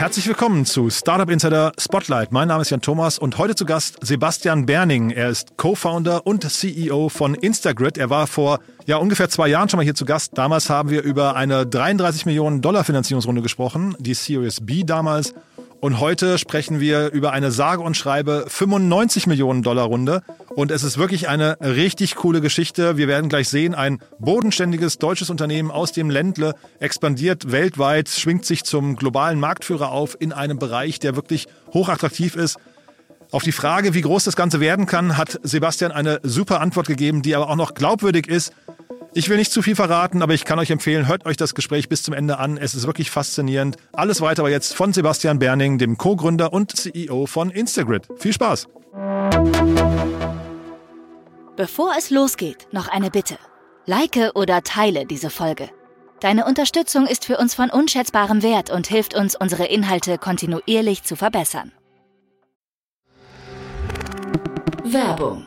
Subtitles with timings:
[0.00, 2.32] Herzlich willkommen zu Startup Insider Spotlight.
[2.32, 5.10] Mein Name ist Jan Thomas und heute zu Gast Sebastian Berning.
[5.10, 7.98] Er ist Co-Founder und CEO von Instagrid.
[7.98, 10.38] Er war vor ja, ungefähr zwei Jahren schon mal hier zu Gast.
[10.38, 15.34] Damals haben wir über eine 33 Millionen Dollar Finanzierungsrunde gesprochen, die Series B damals.
[15.80, 20.22] Und heute sprechen wir über eine sage und schreibe 95 Millionen Dollar Runde.
[20.54, 22.98] Und es ist wirklich eine richtig coole Geschichte.
[22.98, 28.64] Wir werden gleich sehen, ein bodenständiges deutsches Unternehmen aus dem Ländle expandiert weltweit, schwingt sich
[28.64, 32.58] zum globalen Marktführer auf in einem Bereich, der wirklich hochattraktiv ist.
[33.30, 37.22] Auf die Frage, wie groß das Ganze werden kann, hat Sebastian eine super Antwort gegeben,
[37.22, 38.52] die aber auch noch glaubwürdig ist.
[39.12, 41.88] Ich will nicht zu viel verraten, aber ich kann euch empfehlen, hört euch das Gespräch
[41.88, 42.56] bis zum Ende an.
[42.56, 43.76] Es ist wirklich faszinierend.
[43.92, 48.06] Alles weiter aber jetzt von Sebastian Berning, dem Co-Gründer und CEO von Instagrid.
[48.18, 48.68] Viel Spaß!
[51.56, 53.36] Bevor es losgeht, noch eine Bitte.
[53.86, 55.68] Like oder teile diese Folge.
[56.20, 61.16] Deine Unterstützung ist für uns von unschätzbarem Wert und hilft uns, unsere Inhalte kontinuierlich zu
[61.16, 61.72] verbessern.
[64.84, 65.46] Werbung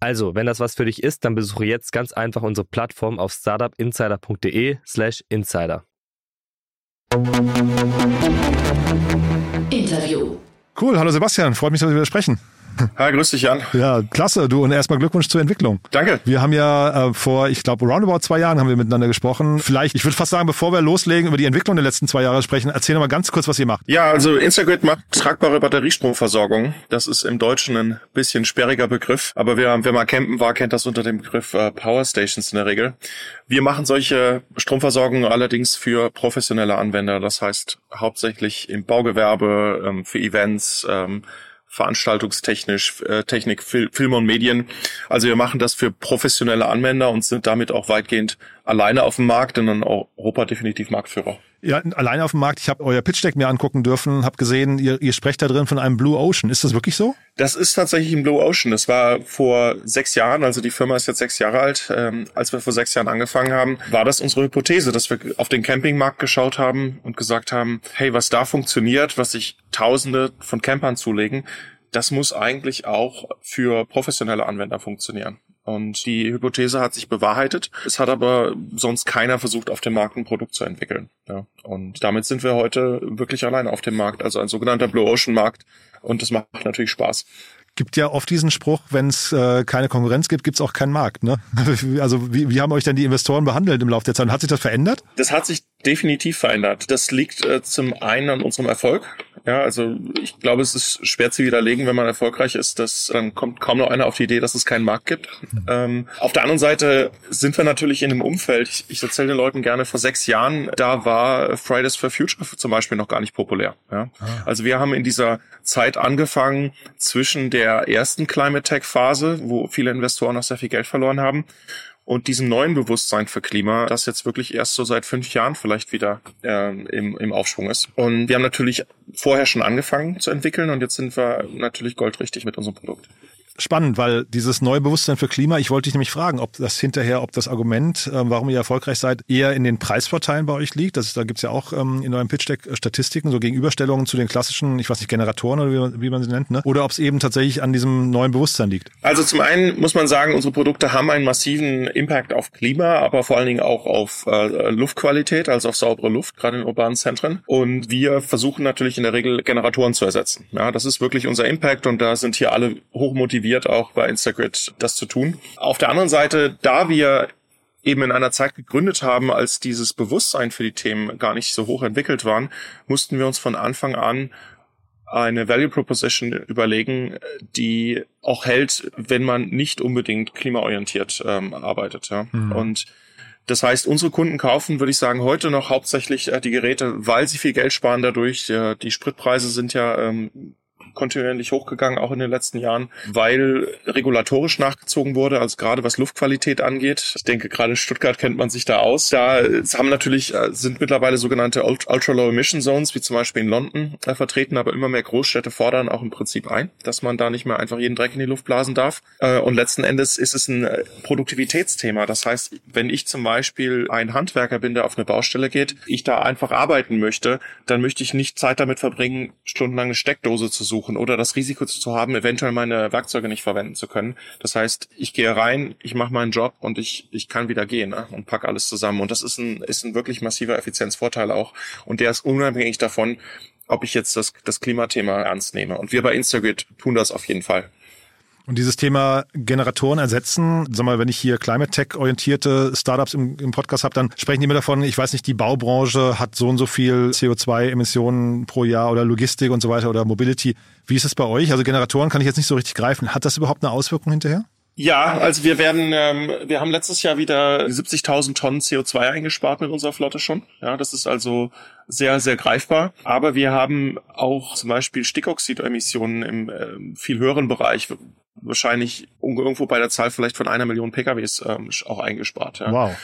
[0.00, 3.32] Also, wenn das was für dich ist, dann besuche jetzt ganz einfach unsere Plattform auf
[3.32, 5.84] startupinsider.de slash insider.
[9.70, 10.36] Interview.
[10.78, 12.38] Cool, hallo Sebastian, freut mich, dass wir wieder sprechen.
[12.96, 13.62] Hi, grüß dich, Jan.
[13.72, 15.80] Ja, klasse, du und erstmal Glückwunsch zur Entwicklung.
[15.90, 16.20] Danke.
[16.24, 19.58] Wir haben ja äh, vor, ich glaube, roundabout zwei Jahren haben wir miteinander gesprochen.
[19.58, 22.42] Vielleicht, ich würde fast sagen, bevor wir loslegen, über die Entwicklung der letzten zwei Jahre
[22.42, 23.82] sprechen, erzähl noch mal ganz kurz, was ihr macht.
[23.86, 26.74] Ja, also Instagrid macht tragbare Batteriestromversorgung.
[26.88, 30.72] Das ist im Deutschen ein bisschen sperriger Begriff, aber wer, wer mal campen war, kennt
[30.72, 32.94] das unter dem Begriff äh, Power Stations in der Regel.
[33.48, 40.18] Wir machen solche Stromversorgungen allerdings für professionelle Anwender, das heißt hauptsächlich im Baugewerbe, ähm, für
[40.18, 41.22] Events, ähm,
[41.76, 44.66] veranstaltungstechnisch, äh, Technik, Fil Film und Medien.
[45.08, 49.26] Also wir machen das für professionelle Anwender und sind damit auch weitgehend alleine auf dem
[49.26, 51.38] Markt und in Europa definitiv Marktführer.
[51.66, 52.60] Ja, alleine auf dem Markt.
[52.60, 55.66] Ich habe euer Pitch Deck mir angucken dürfen, habe gesehen, ihr, ihr sprecht da drin
[55.66, 56.48] von einem Blue Ocean.
[56.48, 57.16] Ist das wirklich so?
[57.36, 58.70] Das ist tatsächlich ein Blue Ocean.
[58.70, 61.92] Das war vor sechs Jahren, also die Firma ist jetzt sechs Jahre alt.
[61.94, 65.48] Ähm, als wir vor sechs Jahren angefangen haben, war das unsere Hypothese, dass wir auf
[65.48, 70.62] den Campingmarkt geschaut haben und gesagt haben, hey, was da funktioniert, was sich Tausende von
[70.62, 71.44] Campern zulegen,
[71.90, 75.40] das muss eigentlich auch für professionelle Anwender funktionieren.
[75.66, 77.72] Und die Hypothese hat sich bewahrheitet.
[77.84, 81.10] Es hat aber sonst keiner versucht, auf dem Markt ein Produkt zu entwickeln.
[81.28, 81.44] Ja.
[81.64, 85.34] Und damit sind wir heute wirklich allein auf dem Markt, also ein sogenannter Blue Ocean
[85.34, 85.66] Markt.
[86.02, 87.26] Und das macht natürlich Spaß
[87.76, 90.92] gibt ja oft diesen Spruch, wenn es äh, keine Konkurrenz gibt, gibt es auch keinen
[90.92, 91.22] Markt.
[91.22, 91.36] Ne?
[92.00, 94.28] Also wie, wie haben euch denn die Investoren behandelt im Laufe der Zeit?
[94.30, 95.04] Hat sich das verändert?
[95.16, 96.90] Das hat sich definitiv verändert.
[96.90, 99.04] Das liegt äh, zum einen an unserem Erfolg.
[99.46, 103.34] Ja, also ich glaube, es ist schwer zu widerlegen, wenn man erfolgreich ist, dass dann
[103.34, 105.28] kommt kaum noch einer auf die Idee, dass es keinen Markt gibt.
[105.68, 108.68] Ähm, auf der anderen Seite sind wir natürlich in einem Umfeld.
[108.68, 112.70] Ich, ich erzähle den Leuten gerne vor sechs Jahren, da war Fridays for Future zum
[112.70, 113.74] Beispiel noch gar nicht populär.
[113.90, 114.10] Ja?
[114.18, 114.26] Ah.
[114.44, 119.90] Also wir haben in dieser Zeit angefangen zwischen der ersten Climate Tech Phase, wo viele
[119.90, 121.44] Investoren noch sehr viel Geld verloren haben,
[122.06, 125.92] und diesem neuen Bewusstsein für Klima, das jetzt wirklich erst so seit fünf Jahren vielleicht
[125.92, 127.88] wieder äh, im, im Aufschwung ist.
[127.96, 132.44] Und wir haben natürlich vorher schon angefangen zu entwickeln und jetzt sind wir natürlich goldrichtig
[132.44, 133.08] mit unserem Produkt
[133.58, 137.22] spannend, weil dieses neue Bewusstsein für Klima, ich wollte dich nämlich fragen, ob das hinterher,
[137.22, 140.96] ob das Argument, äh, warum ihr erfolgreich seid, eher in den Preisvorteilen bei euch liegt.
[140.96, 144.06] Das ist, da gibt's ja auch ähm, in eurem Pitch Deck äh, Statistiken, so Gegenüberstellungen
[144.06, 146.60] zu den klassischen, ich weiß nicht, Generatoren oder wie man, wie man sie nennt, ne?
[146.64, 148.90] oder ob es eben tatsächlich an diesem neuen Bewusstsein liegt.
[149.02, 153.24] Also zum einen muss man sagen, unsere Produkte haben einen massiven Impact auf Klima, aber
[153.24, 157.42] vor allen Dingen auch auf äh, Luftqualität, also auf saubere Luft, gerade in urbanen Zentren.
[157.46, 160.46] Und wir versuchen natürlich in der Regel Generatoren zu ersetzen.
[160.52, 164.08] Ja, das ist wirklich unser Impact und da sind hier alle hochmotiviert motiviert, auch bei
[164.08, 165.38] Instagrid das zu tun.
[165.56, 167.28] Auf der anderen Seite, da wir
[167.82, 171.66] eben in einer Zeit gegründet haben, als dieses Bewusstsein für die Themen gar nicht so
[171.66, 172.50] hoch entwickelt waren,
[172.88, 174.30] mussten wir uns von Anfang an
[175.06, 177.16] eine Value Proposition überlegen,
[177.56, 182.08] die auch hält, wenn man nicht unbedingt klimaorientiert ähm, arbeitet.
[182.08, 182.26] Ja?
[182.32, 182.52] Mhm.
[182.52, 182.86] Und
[183.46, 187.28] Das heißt, unsere Kunden kaufen, würde ich sagen, heute noch hauptsächlich äh, die Geräte, weil
[187.28, 188.52] sie viel Geld sparen dadurch.
[188.82, 190.56] Die Spritpreise sind ja ähm,
[190.96, 196.60] kontinuierlich hochgegangen, auch in den letzten Jahren, weil regulatorisch nachgezogen wurde, also gerade was Luftqualität
[196.60, 197.12] angeht.
[197.16, 199.10] Ich denke, gerade in Stuttgart kennt man sich da aus.
[199.10, 199.42] Da
[199.74, 204.14] haben natürlich, äh, sind mittlerweile sogenannte Ultra-Low Emission Zones, wie zum Beispiel in London, äh,
[204.14, 207.60] vertreten, aber immer mehr Großstädte fordern auch im Prinzip ein, dass man da nicht mehr
[207.60, 209.02] einfach jeden Dreck in die Luft blasen darf.
[209.20, 210.66] Äh, und letzten Endes ist es ein
[211.02, 212.06] Produktivitätsthema.
[212.06, 216.02] Das heißt, wenn ich zum Beispiel ein Handwerker bin, der auf eine Baustelle geht, ich
[216.02, 220.64] da einfach arbeiten möchte, dann möchte ich nicht Zeit damit verbringen, stundenlang eine Steckdose zu
[220.64, 224.16] suchen suchen oder das Risiko zu haben, eventuell meine Werkzeuge nicht verwenden zu können.
[224.40, 227.90] Das heißt, ich gehe rein, ich mache meinen Job und ich, ich kann wieder gehen
[227.90, 228.06] ne?
[228.10, 229.00] und pack alles zusammen.
[229.00, 231.52] Und das ist ein, ist ein wirklich massiver Effizienzvorteil auch.
[231.84, 233.18] Und der ist unabhängig davon,
[233.66, 235.76] ob ich jetzt das, das Klimathema ernst nehme.
[235.78, 237.70] Und wir bei Instagrid tun das auf jeden Fall.
[238.46, 243.36] Und dieses Thema Generatoren ersetzen, sag mal, wenn ich hier Climate Tech orientierte Startups im,
[243.38, 246.48] im Podcast habe, dann sprechen die immer davon, ich weiß nicht, die Baubranche hat so
[246.48, 250.54] und so viel CO2-Emissionen pro Jahr oder Logistik und so weiter oder Mobility.
[250.86, 251.50] Wie ist es bei euch?
[251.50, 253.14] Also Generatoren kann ich jetzt nicht so richtig greifen.
[253.14, 254.44] Hat das überhaupt eine Auswirkung hinterher?
[254.78, 259.70] Ja, also wir werden, ähm, wir haben letztes Jahr wieder 70.000 Tonnen CO2 eingespart mit
[259.70, 260.42] unserer Flotte schon.
[260.60, 261.50] Ja, das ist also
[261.88, 262.92] sehr, sehr greifbar.
[263.02, 267.88] Aber wir haben auch zum Beispiel Stickoxidemissionen im äh, viel höheren Bereich
[268.42, 272.60] wahrscheinlich irgendwo bei der Zahl vielleicht von einer Million PKWs ähm, auch eingespart.
[272.60, 272.72] Ja.
[272.72, 272.96] Wow.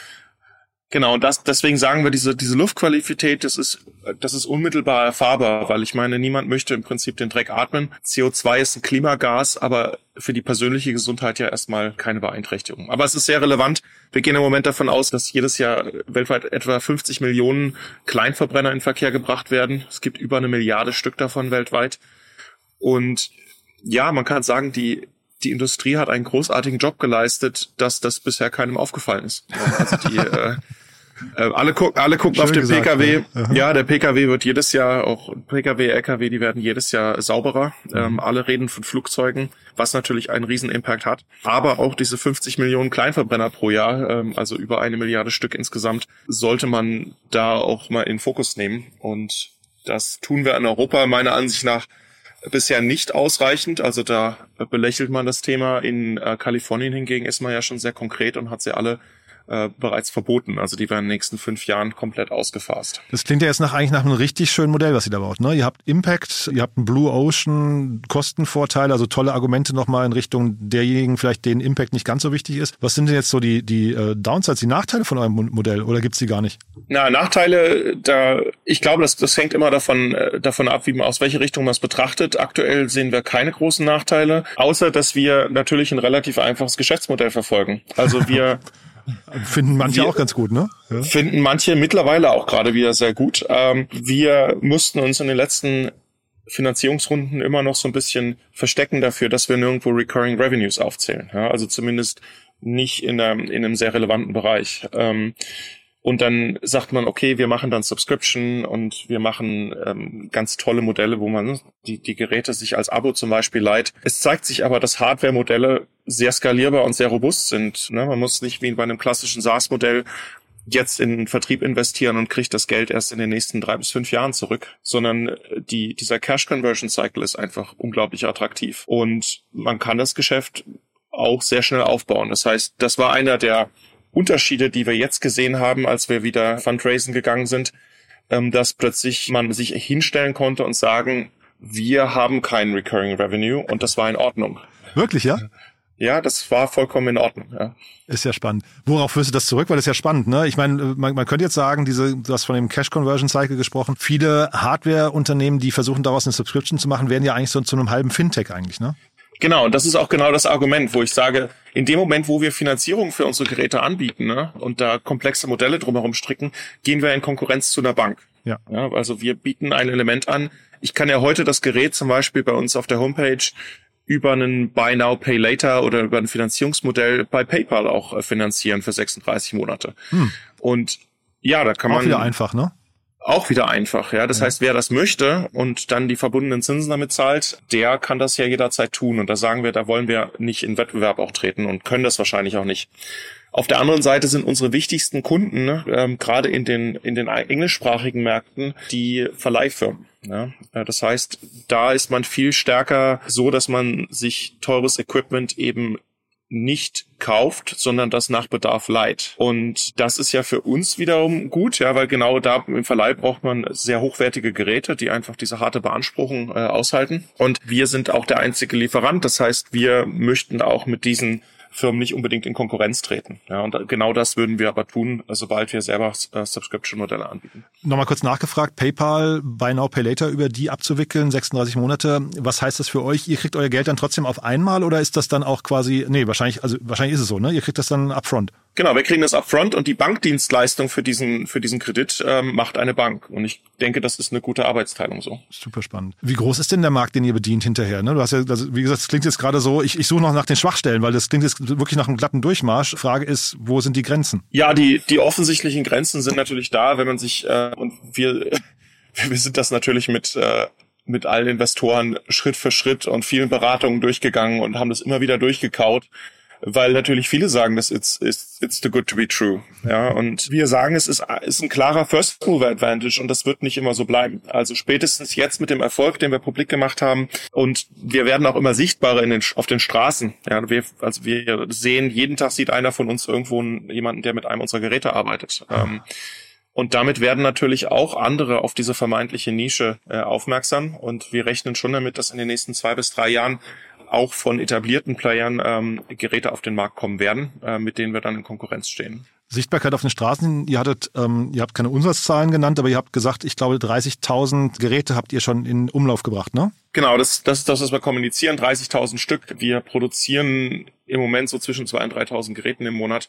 [0.93, 3.79] Genau, und das, deswegen sagen wir, diese, diese Luftqualität, das ist,
[4.20, 7.90] das ist unmittelbar erfahrbar, weil ich meine, niemand möchte im Prinzip den Dreck atmen.
[8.05, 12.90] CO2 ist ein Klimagas, aber für die persönliche Gesundheit ja erstmal keine Beeinträchtigung.
[12.90, 13.81] Aber es ist sehr relevant.
[14.12, 18.82] Wir gehen im Moment davon aus, dass jedes Jahr weltweit etwa 50 Millionen Kleinverbrenner in
[18.82, 19.87] Verkehr gebracht werden.
[19.88, 22.00] Es gibt über eine Milliarde Stück davon weltweit.
[22.78, 23.31] Und
[23.82, 25.08] ja, man kann sagen, die
[25.44, 29.47] die Industrie hat einen großartigen Job geleistet, dass das bisher keinem aufgefallen ist.
[29.79, 30.56] Also die, äh,
[31.37, 33.23] äh, alle gucken, alle gucken Schön auf den gesagt, PKW.
[33.35, 33.53] Ja.
[33.53, 33.73] ja.
[33.73, 37.75] der PKW wird jedes Jahr, auch PKW, LKW, die werden jedes Jahr sauberer.
[37.85, 37.97] Mhm.
[37.97, 41.25] Ähm, alle reden von Flugzeugen, was natürlich einen riesen Impact hat.
[41.45, 46.06] Aber auch diese 50 Millionen Kleinverbrenner pro Jahr, ähm, also über eine Milliarde Stück insgesamt,
[46.27, 48.87] sollte man da auch mal in Fokus nehmen.
[48.99, 49.50] Und
[49.85, 51.87] das tun wir in Europa meiner Ansicht nach
[52.50, 53.81] bisher nicht ausreichend.
[53.81, 54.37] Also da
[54.71, 55.79] belächelt man das Thema.
[55.79, 58.99] In äh, Kalifornien hingegen ist man ja schon sehr konkret und hat sie alle
[59.52, 60.58] äh, bereits verboten.
[60.58, 63.02] Also die werden in den nächsten fünf Jahren komplett ausgefasst.
[63.10, 65.40] Das klingt ja jetzt nach, eigentlich nach einem richtig schönen Modell, was ihr da baut.
[65.40, 65.54] Ne?
[65.54, 70.56] Ihr habt Impact, ihr habt einen Blue Ocean Kostenvorteil, also tolle Argumente nochmal in Richtung
[70.58, 72.76] derjenigen, vielleicht denen Impact nicht ganz so wichtig ist.
[72.81, 76.00] Was sind denn jetzt so die, die äh, Downsides, die Nachteile von eurem Modell oder
[76.00, 76.58] gibt's die gar nicht?
[76.88, 81.06] Na, Nachteile, da ich glaube, das, das hängt immer davon, äh, davon ab, wie man
[81.06, 82.40] aus welche Richtung man es betrachtet.
[82.40, 87.82] Aktuell sehen wir keine großen Nachteile, außer dass wir natürlich ein relativ einfaches Geschäftsmodell verfolgen.
[87.99, 88.58] Also wir
[89.44, 90.69] Finden manche wir auch ganz gut, ne?
[90.90, 91.02] Ja.
[91.02, 93.44] Finden manche mittlerweile auch gerade wieder sehr gut.
[93.49, 95.90] Ähm, wir mussten uns in den letzten
[96.46, 101.31] Finanzierungsrunden immer noch so ein bisschen verstecken dafür, dass wir nirgendwo Recurring Revenues aufzählen.
[101.32, 101.50] Ja?
[101.50, 102.20] Also zumindest
[102.60, 104.87] nicht in einem, in einem sehr relevanten Bereich.
[104.93, 105.34] Ähm,
[106.02, 110.82] und dann sagt man, okay, wir machen dann Subscription und wir machen ähm, ganz tolle
[110.82, 113.93] Modelle, wo man die, die Geräte sich als Abo zum Beispiel leiht.
[114.02, 117.90] Es zeigt sich aber, dass Hardware-Modelle sehr skalierbar und sehr robust sind.
[117.90, 118.04] Ne?
[118.04, 120.04] Man muss nicht wie bei einem klassischen SaaS-Modell
[120.66, 123.90] jetzt in den Vertrieb investieren und kriegt das Geld erst in den nächsten drei bis
[123.90, 129.78] fünf Jahren zurück, sondern die, dieser Cash Conversion Cycle ist einfach unglaublich attraktiv und man
[129.78, 130.64] kann das Geschäft
[131.11, 132.30] auch sehr schnell aufbauen.
[132.30, 133.71] Das heißt, das war einer der
[134.12, 137.73] Unterschiede, die wir jetzt gesehen haben, als wir wieder Fundraising gegangen sind,
[138.31, 143.83] ähm, dass plötzlich man sich hinstellen konnte und sagen, wir haben kein Recurring Revenue und
[143.83, 144.59] das war in Ordnung.
[144.95, 145.38] Wirklich, ja?
[145.97, 147.47] Ja, das war vollkommen in Ordnung.
[147.52, 147.76] Ja.
[148.09, 148.64] Ist ja spannend.
[148.85, 149.71] Worauf führst du das zurück?
[149.71, 150.49] Weil das ist ja spannend, ne?
[150.49, 153.57] Ich meine, man, man könnte jetzt sagen, diese, du hast von dem Cash Conversion Cycle
[153.57, 153.95] gesprochen.
[153.97, 157.90] Viele Hardware-Unternehmen, die versuchen daraus eine Subscription zu machen, werden ja eigentlich so zu einem
[157.90, 158.97] halben Fintech eigentlich, ne?
[159.42, 162.40] Genau, und das ist auch genau das Argument, wo ich sage, in dem Moment, wo
[162.40, 166.52] wir Finanzierung für unsere Geräte anbieten ne, und da komplexe Modelle drumherum stricken,
[166.84, 168.20] gehen wir in Konkurrenz zu einer Bank.
[168.44, 168.58] Ja.
[168.70, 168.92] ja.
[168.92, 170.50] Also wir bieten ein Element an.
[170.80, 173.44] Ich kann ja heute das Gerät zum Beispiel bei uns auf der Homepage
[174.06, 178.80] über einen Buy Now, Pay Later oder über ein Finanzierungsmodell bei PayPal auch äh, finanzieren
[178.80, 179.94] für 36 Monate.
[180.11, 180.30] Hm.
[180.61, 181.00] Und
[181.40, 182.04] ja, da kann auch man.
[182.04, 182.70] Auch wieder einfach, ne?
[183.25, 184.12] Auch wieder einfach.
[184.12, 184.47] Ja, das ja.
[184.47, 188.47] heißt, wer das möchte und dann die verbundenen Zinsen damit zahlt, der kann das ja
[188.47, 189.19] jederzeit tun.
[189.19, 192.19] Und da sagen wir, da wollen wir nicht in Wettbewerb auch treten und können das
[192.19, 192.88] wahrscheinlich auch nicht.
[193.52, 197.29] Auf der anderen Seite sind unsere wichtigsten Kunden, ne, ähm, gerade in den, in den
[197.29, 200.07] englischsprachigen Märkten, die Verleihfirmen.
[200.23, 201.38] Ja, das heißt,
[201.69, 205.99] da ist man viel stärker so, dass man sich teures Equipment eben
[206.52, 209.35] nicht kauft, sondern das nach Bedarf leiht.
[209.37, 213.42] Und das ist ja für uns wiederum gut, ja, weil genau da im Verleih braucht
[213.42, 217.25] man sehr hochwertige Geräte, die einfach diese harte Beanspruchung äh, aushalten.
[217.38, 219.25] Und wir sind auch der einzige Lieferant.
[219.25, 221.42] Das heißt, wir möchten auch mit diesen
[221.73, 223.41] Firmen nicht unbedingt in Konkurrenz treten.
[223.49, 227.64] Ja, und genau das würden wir aber tun, sobald wir selber äh, Subscription-Modelle anbieten.
[227.83, 232.21] Nochmal kurz nachgefragt, PayPal, Buy Now, Pay Later über die abzuwickeln, 36 Monate.
[232.38, 233.26] Was heißt das für euch?
[233.26, 236.26] Ihr kriegt euer Geld dann trotzdem auf einmal oder ist das dann auch quasi, nee,
[236.26, 237.52] wahrscheinlich, also wahrscheinlich ist es so, ne?
[237.52, 238.52] Ihr kriegt das dann upfront.
[238.75, 242.79] Genau, wir kriegen das upfront und die Bankdienstleistung für diesen, für diesen Kredit ähm, macht
[242.79, 243.29] eine Bank.
[243.29, 245.41] Und ich denke, das ist eine gute Arbeitsteilung so.
[245.50, 246.14] Super spannend.
[246.23, 248.02] Wie groß ist denn der Markt, den ihr bedient hinterher?
[248.02, 248.14] Ne?
[248.14, 250.33] Du hast ja, also, wie gesagt, es klingt jetzt gerade so, ich, ich suche noch
[250.33, 252.97] nach den Schwachstellen, weil das klingt jetzt wirklich nach einem glatten Durchmarsch.
[252.97, 254.43] Frage ist, wo sind die Grenzen?
[254.50, 258.50] Ja, die, die offensichtlichen Grenzen sind natürlich da, wenn man sich, äh, und wir,
[259.29, 260.69] wir sind das natürlich mit, äh,
[261.05, 265.37] mit allen Investoren Schritt für Schritt und vielen Beratungen durchgegangen und haben das immer wieder
[265.37, 266.09] durchgekaut
[266.64, 269.62] weil natürlich viele sagen, dass it's, it's, it's too good to be true.
[269.85, 273.62] Ja, und wir sagen, es ist, ist ein klarer First Mover Advantage und das wird
[273.62, 274.42] nicht immer so bleiben.
[274.47, 278.57] Also spätestens jetzt mit dem Erfolg, den wir publik gemacht haben und wir werden auch
[278.57, 280.35] immer sichtbarer in den, auf den Straßen.
[280.49, 284.47] Ja, wir, also wir sehen, jeden Tag sieht einer von uns irgendwo jemanden, der mit
[284.47, 285.66] einem unserer Geräte arbeitet.
[285.69, 286.00] Ähm,
[286.75, 290.97] und damit werden natürlich auch andere auf diese vermeintliche Nische äh, aufmerksam.
[290.97, 293.61] Und wir rechnen schon damit, dass in den nächsten zwei bis drei Jahren
[294.12, 298.21] auch von etablierten Playern ähm, Geräte auf den Markt kommen werden, äh, mit denen wir
[298.21, 299.26] dann in Konkurrenz stehen.
[299.49, 303.12] Sichtbarkeit auf den Straßen, ihr hattet, ähm, ihr habt keine Umsatzzahlen genannt, aber ihr habt
[303.12, 306.73] gesagt, ich glaube 30.000 Geräte habt ihr schon in Umlauf gebracht, ne?
[306.95, 309.42] Genau, das, das ist das, was wir kommunizieren, 30.000 Stück.
[309.59, 313.28] Wir produzieren im Moment so zwischen 2.000 und 3.000 Geräten im Monat.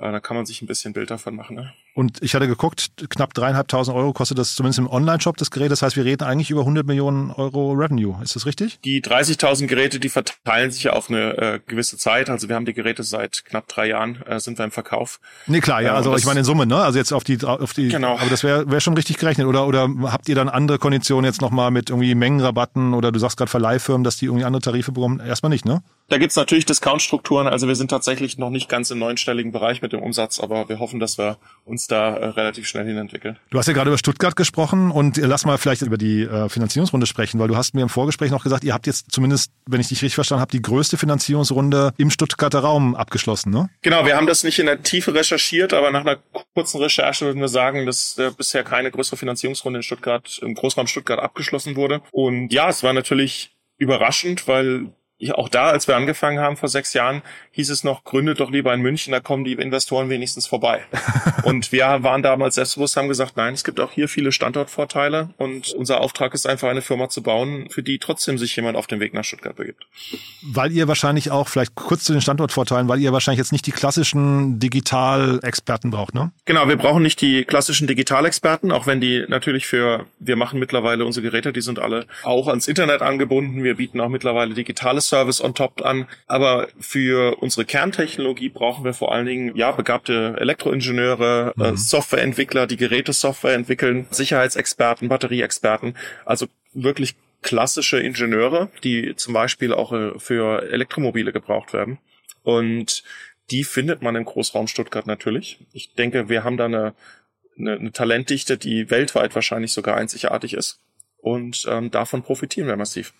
[0.00, 1.56] Äh, da kann man sich ein bisschen Bild davon machen.
[1.56, 1.72] Ne?
[1.94, 5.70] Und ich hatte geguckt, knapp dreieinhalbtausend Euro kostet das zumindest im Online-Shop das Gerät.
[5.70, 8.16] Das heißt, wir reden eigentlich über 100 Millionen Euro Revenue.
[8.22, 8.80] Ist das richtig?
[8.80, 12.30] Die 30.000 Geräte, die verteilen sich ja auf eine äh, gewisse Zeit.
[12.30, 15.20] Also wir haben die Geräte seit knapp drei Jahren, äh, sind wir im Verkauf.
[15.46, 15.94] Nee, klar, ja.
[15.94, 16.76] Also ich meine in Summe, ne?
[16.76, 17.88] Also jetzt auf die, auf die.
[17.88, 18.16] Genau.
[18.16, 19.46] Aber das wäre wär schon richtig gerechnet.
[19.46, 23.36] Oder, oder habt ihr dann andere Konditionen jetzt nochmal mit irgendwie Mengenrabatten oder du sagst
[23.36, 25.20] gerade Verleihfirmen, dass die irgendwie andere Tarife bekommen?
[25.20, 25.82] Erstmal nicht, ne?
[26.10, 27.46] Da gibt's natürlich Discount-Strukturen.
[27.46, 30.80] Also wir sind tatsächlich noch nicht ganz im neunstelligen Bereich mit dem Umsatz, aber wir
[30.80, 33.38] hoffen, dass wir uns da äh, relativ schnell hinentwickeln.
[33.50, 37.06] Du hast ja gerade über Stuttgart gesprochen und lass mal vielleicht über die äh, Finanzierungsrunde
[37.06, 39.86] sprechen, weil du hast mir im Vorgespräch noch gesagt, ihr habt jetzt zumindest, wenn ich
[39.86, 43.70] dich richtig verstanden habe, die größte Finanzierungsrunde im Stuttgarter Raum abgeschlossen, ne?
[43.82, 46.18] Genau, wir haben das nicht in der Tiefe recherchiert, aber nach einer
[46.56, 50.88] kurzen Recherche würden wir sagen, dass äh, bisher keine größere Finanzierungsrunde in Stuttgart, im Großraum
[50.88, 52.02] Stuttgart abgeschlossen wurde.
[52.10, 56.68] Und ja, es war natürlich überraschend, weil ich, auch da, als wir angefangen haben vor
[56.68, 57.22] sechs Jahren,
[57.52, 60.80] hieß es noch, gründet doch lieber in München, da kommen die Investoren wenigstens vorbei.
[61.44, 65.72] und wir waren damals selbstbewusst, haben gesagt, nein, es gibt auch hier viele Standortvorteile und
[65.74, 68.98] unser Auftrag ist einfach eine Firma zu bauen, für die trotzdem sich jemand auf den
[68.98, 69.86] Weg nach Stuttgart begibt.
[70.42, 73.72] Weil ihr wahrscheinlich auch, vielleicht kurz zu den Standortvorteilen, weil ihr wahrscheinlich jetzt nicht die
[73.72, 76.32] klassischen Digitalexperten braucht, ne?
[76.46, 81.04] Genau, wir brauchen nicht die klassischen Digitalexperten, auch wenn die natürlich für, wir machen mittlerweile
[81.04, 85.42] unsere Geräte, die sind alle auch ans Internet angebunden, wir bieten auch mittlerweile digitales Service
[85.42, 86.08] on top an.
[86.26, 91.74] Aber für unsere Kerntechnologie brauchen wir vor allen Dingen ja begabte Elektroingenieure, äh, mhm.
[91.74, 95.96] äh, Softwareentwickler, die Gerätesoftware entwickeln, Sicherheitsexperten, Batterieexperten.
[96.24, 101.98] Also wirklich klassische Ingenieure, die zum Beispiel auch äh, für Elektromobile gebraucht werden.
[102.42, 103.02] Und
[103.50, 105.58] die findet man im Großraum Stuttgart natürlich.
[105.72, 106.94] Ich denke, wir haben da eine,
[107.58, 110.78] eine, eine Talentdichte, die weltweit wahrscheinlich sogar einzigartig ist.
[111.18, 113.12] Und ähm, davon profitieren wir massiv.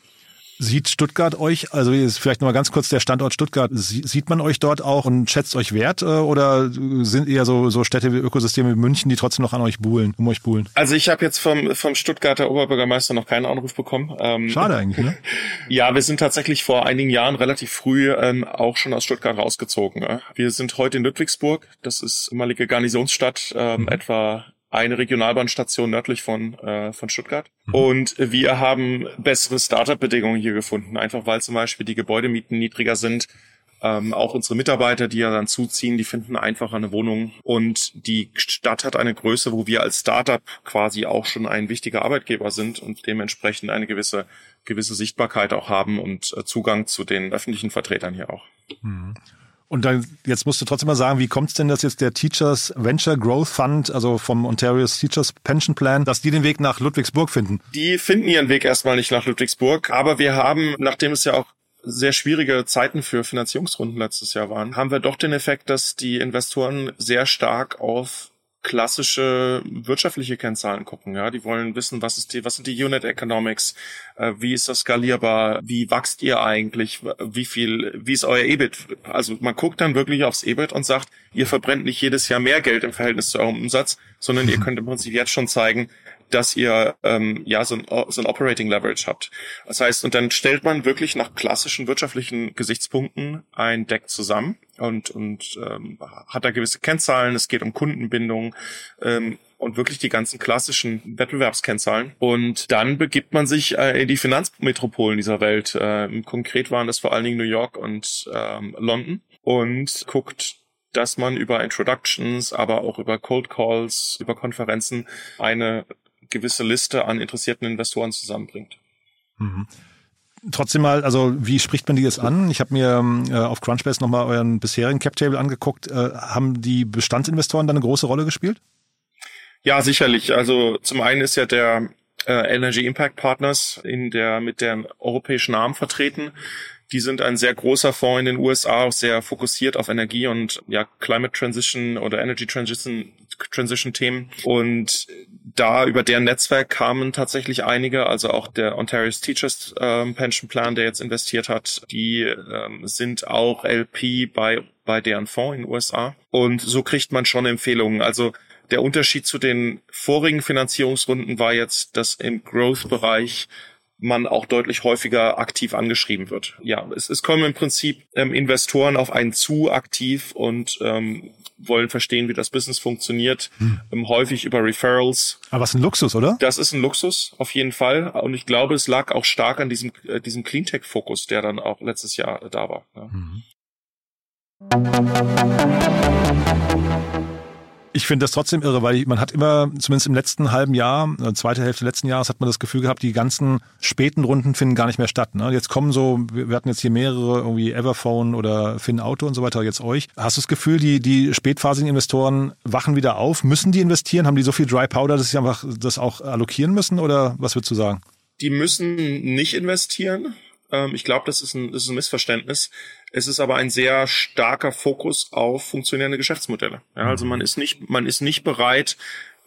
[0.63, 4.83] Sieht Stuttgart euch, also vielleicht nochmal ganz kurz der Standort Stuttgart, sieht man euch dort
[4.83, 8.79] auch und schätzt euch wert äh, oder sind eher so, so Städte wie Ökosysteme wie
[8.79, 10.69] München, die trotzdem noch an euch buhlen, um euch buhlen?
[10.75, 14.15] Also ich habe jetzt vom, vom Stuttgarter Oberbürgermeister noch keinen Anruf bekommen.
[14.19, 15.17] Ähm, Schade eigentlich, ne?
[15.69, 20.03] ja, wir sind tatsächlich vor einigen Jahren relativ früh ähm, auch schon aus Stuttgart rausgezogen.
[20.03, 20.21] Ne?
[20.35, 23.89] Wir sind heute in Ludwigsburg, das ist ehemalige Garnisonsstadt, ähm, mhm.
[23.89, 27.51] etwa eine Regionalbahnstation nördlich von, äh, von Stuttgart.
[27.67, 27.75] Mhm.
[27.75, 33.27] Und wir haben bessere Startup-Bedingungen hier gefunden, einfach weil zum Beispiel die Gebäudemieten niedriger sind.
[33.83, 37.33] Ähm, auch unsere Mitarbeiter, die ja dann zuziehen, die finden einfacher eine Wohnung.
[37.43, 42.03] Und die Stadt hat eine Größe, wo wir als Startup quasi auch schon ein wichtiger
[42.03, 44.27] Arbeitgeber sind und dementsprechend eine gewisse,
[44.67, 48.45] gewisse Sichtbarkeit auch haben und äh, Zugang zu den öffentlichen Vertretern hier auch.
[48.83, 49.15] Mhm.
[49.71, 52.13] Und dann, jetzt musst du trotzdem mal sagen, wie kommt es denn, dass jetzt der
[52.13, 56.81] Teachers Venture Growth Fund, also vom Ontario's Teachers Pension Plan, dass die den Weg nach
[56.81, 57.61] Ludwigsburg finden?
[57.73, 61.47] Die finden ihren Weg erstmal nicht nach Ludwigsburg, aber wir haben, nachdem es ja auch
[61.85, 66.17] sehr schwierige Zeiten für Finanzierungsrunden letztes Jahr waren, haben wir doch den Effekt, dass die
[66.17, 71.15] Investoren sehr stark auf klassische wirtschaftliche Kennzahlen gucken.
[71.15, 73.75] Ja, die wollen wissen, was ist die, was sind die Unit Economics,
[74.17, 78.99] äh, wie ist das skalierbar, wie wächst ihr eigentlich, wie viel, wie ist euer EBIT?
[79.05, 82.61] Also man guckt dann wirklich aufs EBIT und sagt, ihr verbrennt nicht jedes Jahr mehr
[82.61, 85.89] Geld im Verhältnis zu eurem Umsatz, sondern ihr könnt im Prinzip jetzt schon zeigen,
[86.31, 89.31] dass ihr ähm, ja so ein, so ein Operating Leverage habt.
[89.67, 95.11] Das heißt, und dann stellt man wirklich nach klassischen wirtschaftlichen Gesichtspunkten ein Deck zusammen und
[95.11, 97.35] und ähm, hat da gewisse Kennzahlen.
[97.35, 98.55] Es geht um Kundenbindung.
[99.03, 102.13] Ähm, und wirklich die ganzen klassischen Wettbewerbskennzahlen.
[102.19, 105.75] Und dann begibt man sich äh, in die Finanzmetropolen dieser Welt.
[105.75, 110.57] Äh, konkret waren das vor allen Dingen New York und ähm, London und guckt
[110.93, 115.07] dass man über Introductions, aber auch über Cold Calls, über Konferenzen
[115.39, 115.87] eine
[116.31, 118.79] gewisse Liste an interessierten Investoren zusammenbringt.
[119.39, 119.67] Mhm.
[120.53, 122.51] Trotzdem mal, also wie spricht man die jetzt an?
[122.51, 125.89] Ich habe mir äh, auf Crunchbase nochmal euren bisherigen Cap-Table angeguckt.
[125.89, 128.63] Äh, haben die Bestandsinvestoren da eine große Rolle gespielt?
[129.63, 130.33] Ja, sicherlich.
[130.35, 131.91] Also zum einen ist ja der
[132.27, 136.33] äh, Energy Impact Partners in der mit deren europäischen Namen vertreten.
[136.93, 140.63] Die sind ein sehr großer Fonds in den USA, auch sehr fokussiert auf Energie und
[140.67, 143.13] ja Climate Transition oder Energy Transition
[143.51, 144.31] Transition Themen.
[144.45, 145.07] Und
[145.43, 150.75] da über deren Netzwerk kamen tatsächlich einige, also auch der Ontario's Teachers ähm, Pension Plan,
[150.75, 155.71] der jetzt investiert hat, die ähm, sind auch LP bei bei deren Fonds in den
[155.71, 156.17] USA.
[156.31, 158.03] Und so kriegt man schon Empfehlungen.
[158.03, 158.33] Also
[158.73, 163.49] der Unterschied zu den vorigen Finanzierungsrunden war jetzt, dass im Growth-Bereich
[163.99, 166.57] man auch deutlich häufiger aktiv angeschrieben wird.
[166.63, 171.31] Ja, es, es kommen im Prinzip ähm, Investoren auf einen zu aktiv und ähm,
[171.61, 173.81] wollen verstehen, wie das Business funktioniert, hm.
[173.93, 175.41] ähm, häufig über Referrals.
[175.51, 176.37] Aber was ein Luxus, oder?
[176.41, 178.09] Das ist ein Luxus, auf jeden Fall.
[178.09, 181.81] Und ich glaube, es lag auch stark an diesem, äh, diesem Cleantech-Fokus, der dann auch
[181.81, 182.85] letztes Jahr da war.
[182.95, 183.09] Ja.
[183.13, 183.43] Mhm.
[187.93, 191.33] Ich finde das trotzdem irre, weil man hat immer, zumindest im letzten halben Jahr, äh,
[191.33, 194.87] zweite Hälfte letzten Jahres, hat man das Gefühl gehabt, die ganzen späten Runden finden gar
[194.87, 195.35] nicht mehr statt.
[195.35, 195.51] Ne?
[195.51, 199.43] Jetzt kommen so, wir hatten jetzt hier mehrere, irgendwie Everphone oder Finn Auto und so
[199.43, 200.07] weiter, jetzt euch.
[200.17, 203.43] Hast du das Gefühl, die, die spätphasigen Investoren wachen wieder auf?
[203.43, 204.27] Müssen die investieren?
[204.27, 207.01] Haben die so viel Dry Powder, dass sie einfach das auch allokieren müssen?
[207.01, 208.03] Oder was würdest du sagen?
[208.41, 210.35] Die müssen nicht investieren.
[210.73, 212.71] Ähm, ich glaube, das, ist ein, das ist ein Missverständnis.
[213.13, 216.83] Es ist aber ein sehr starker Fokus auf funktionierende Geschäftsmodelle.
[216.97, 218.97] Ja, also man ist nicht, man ist nicht bereit,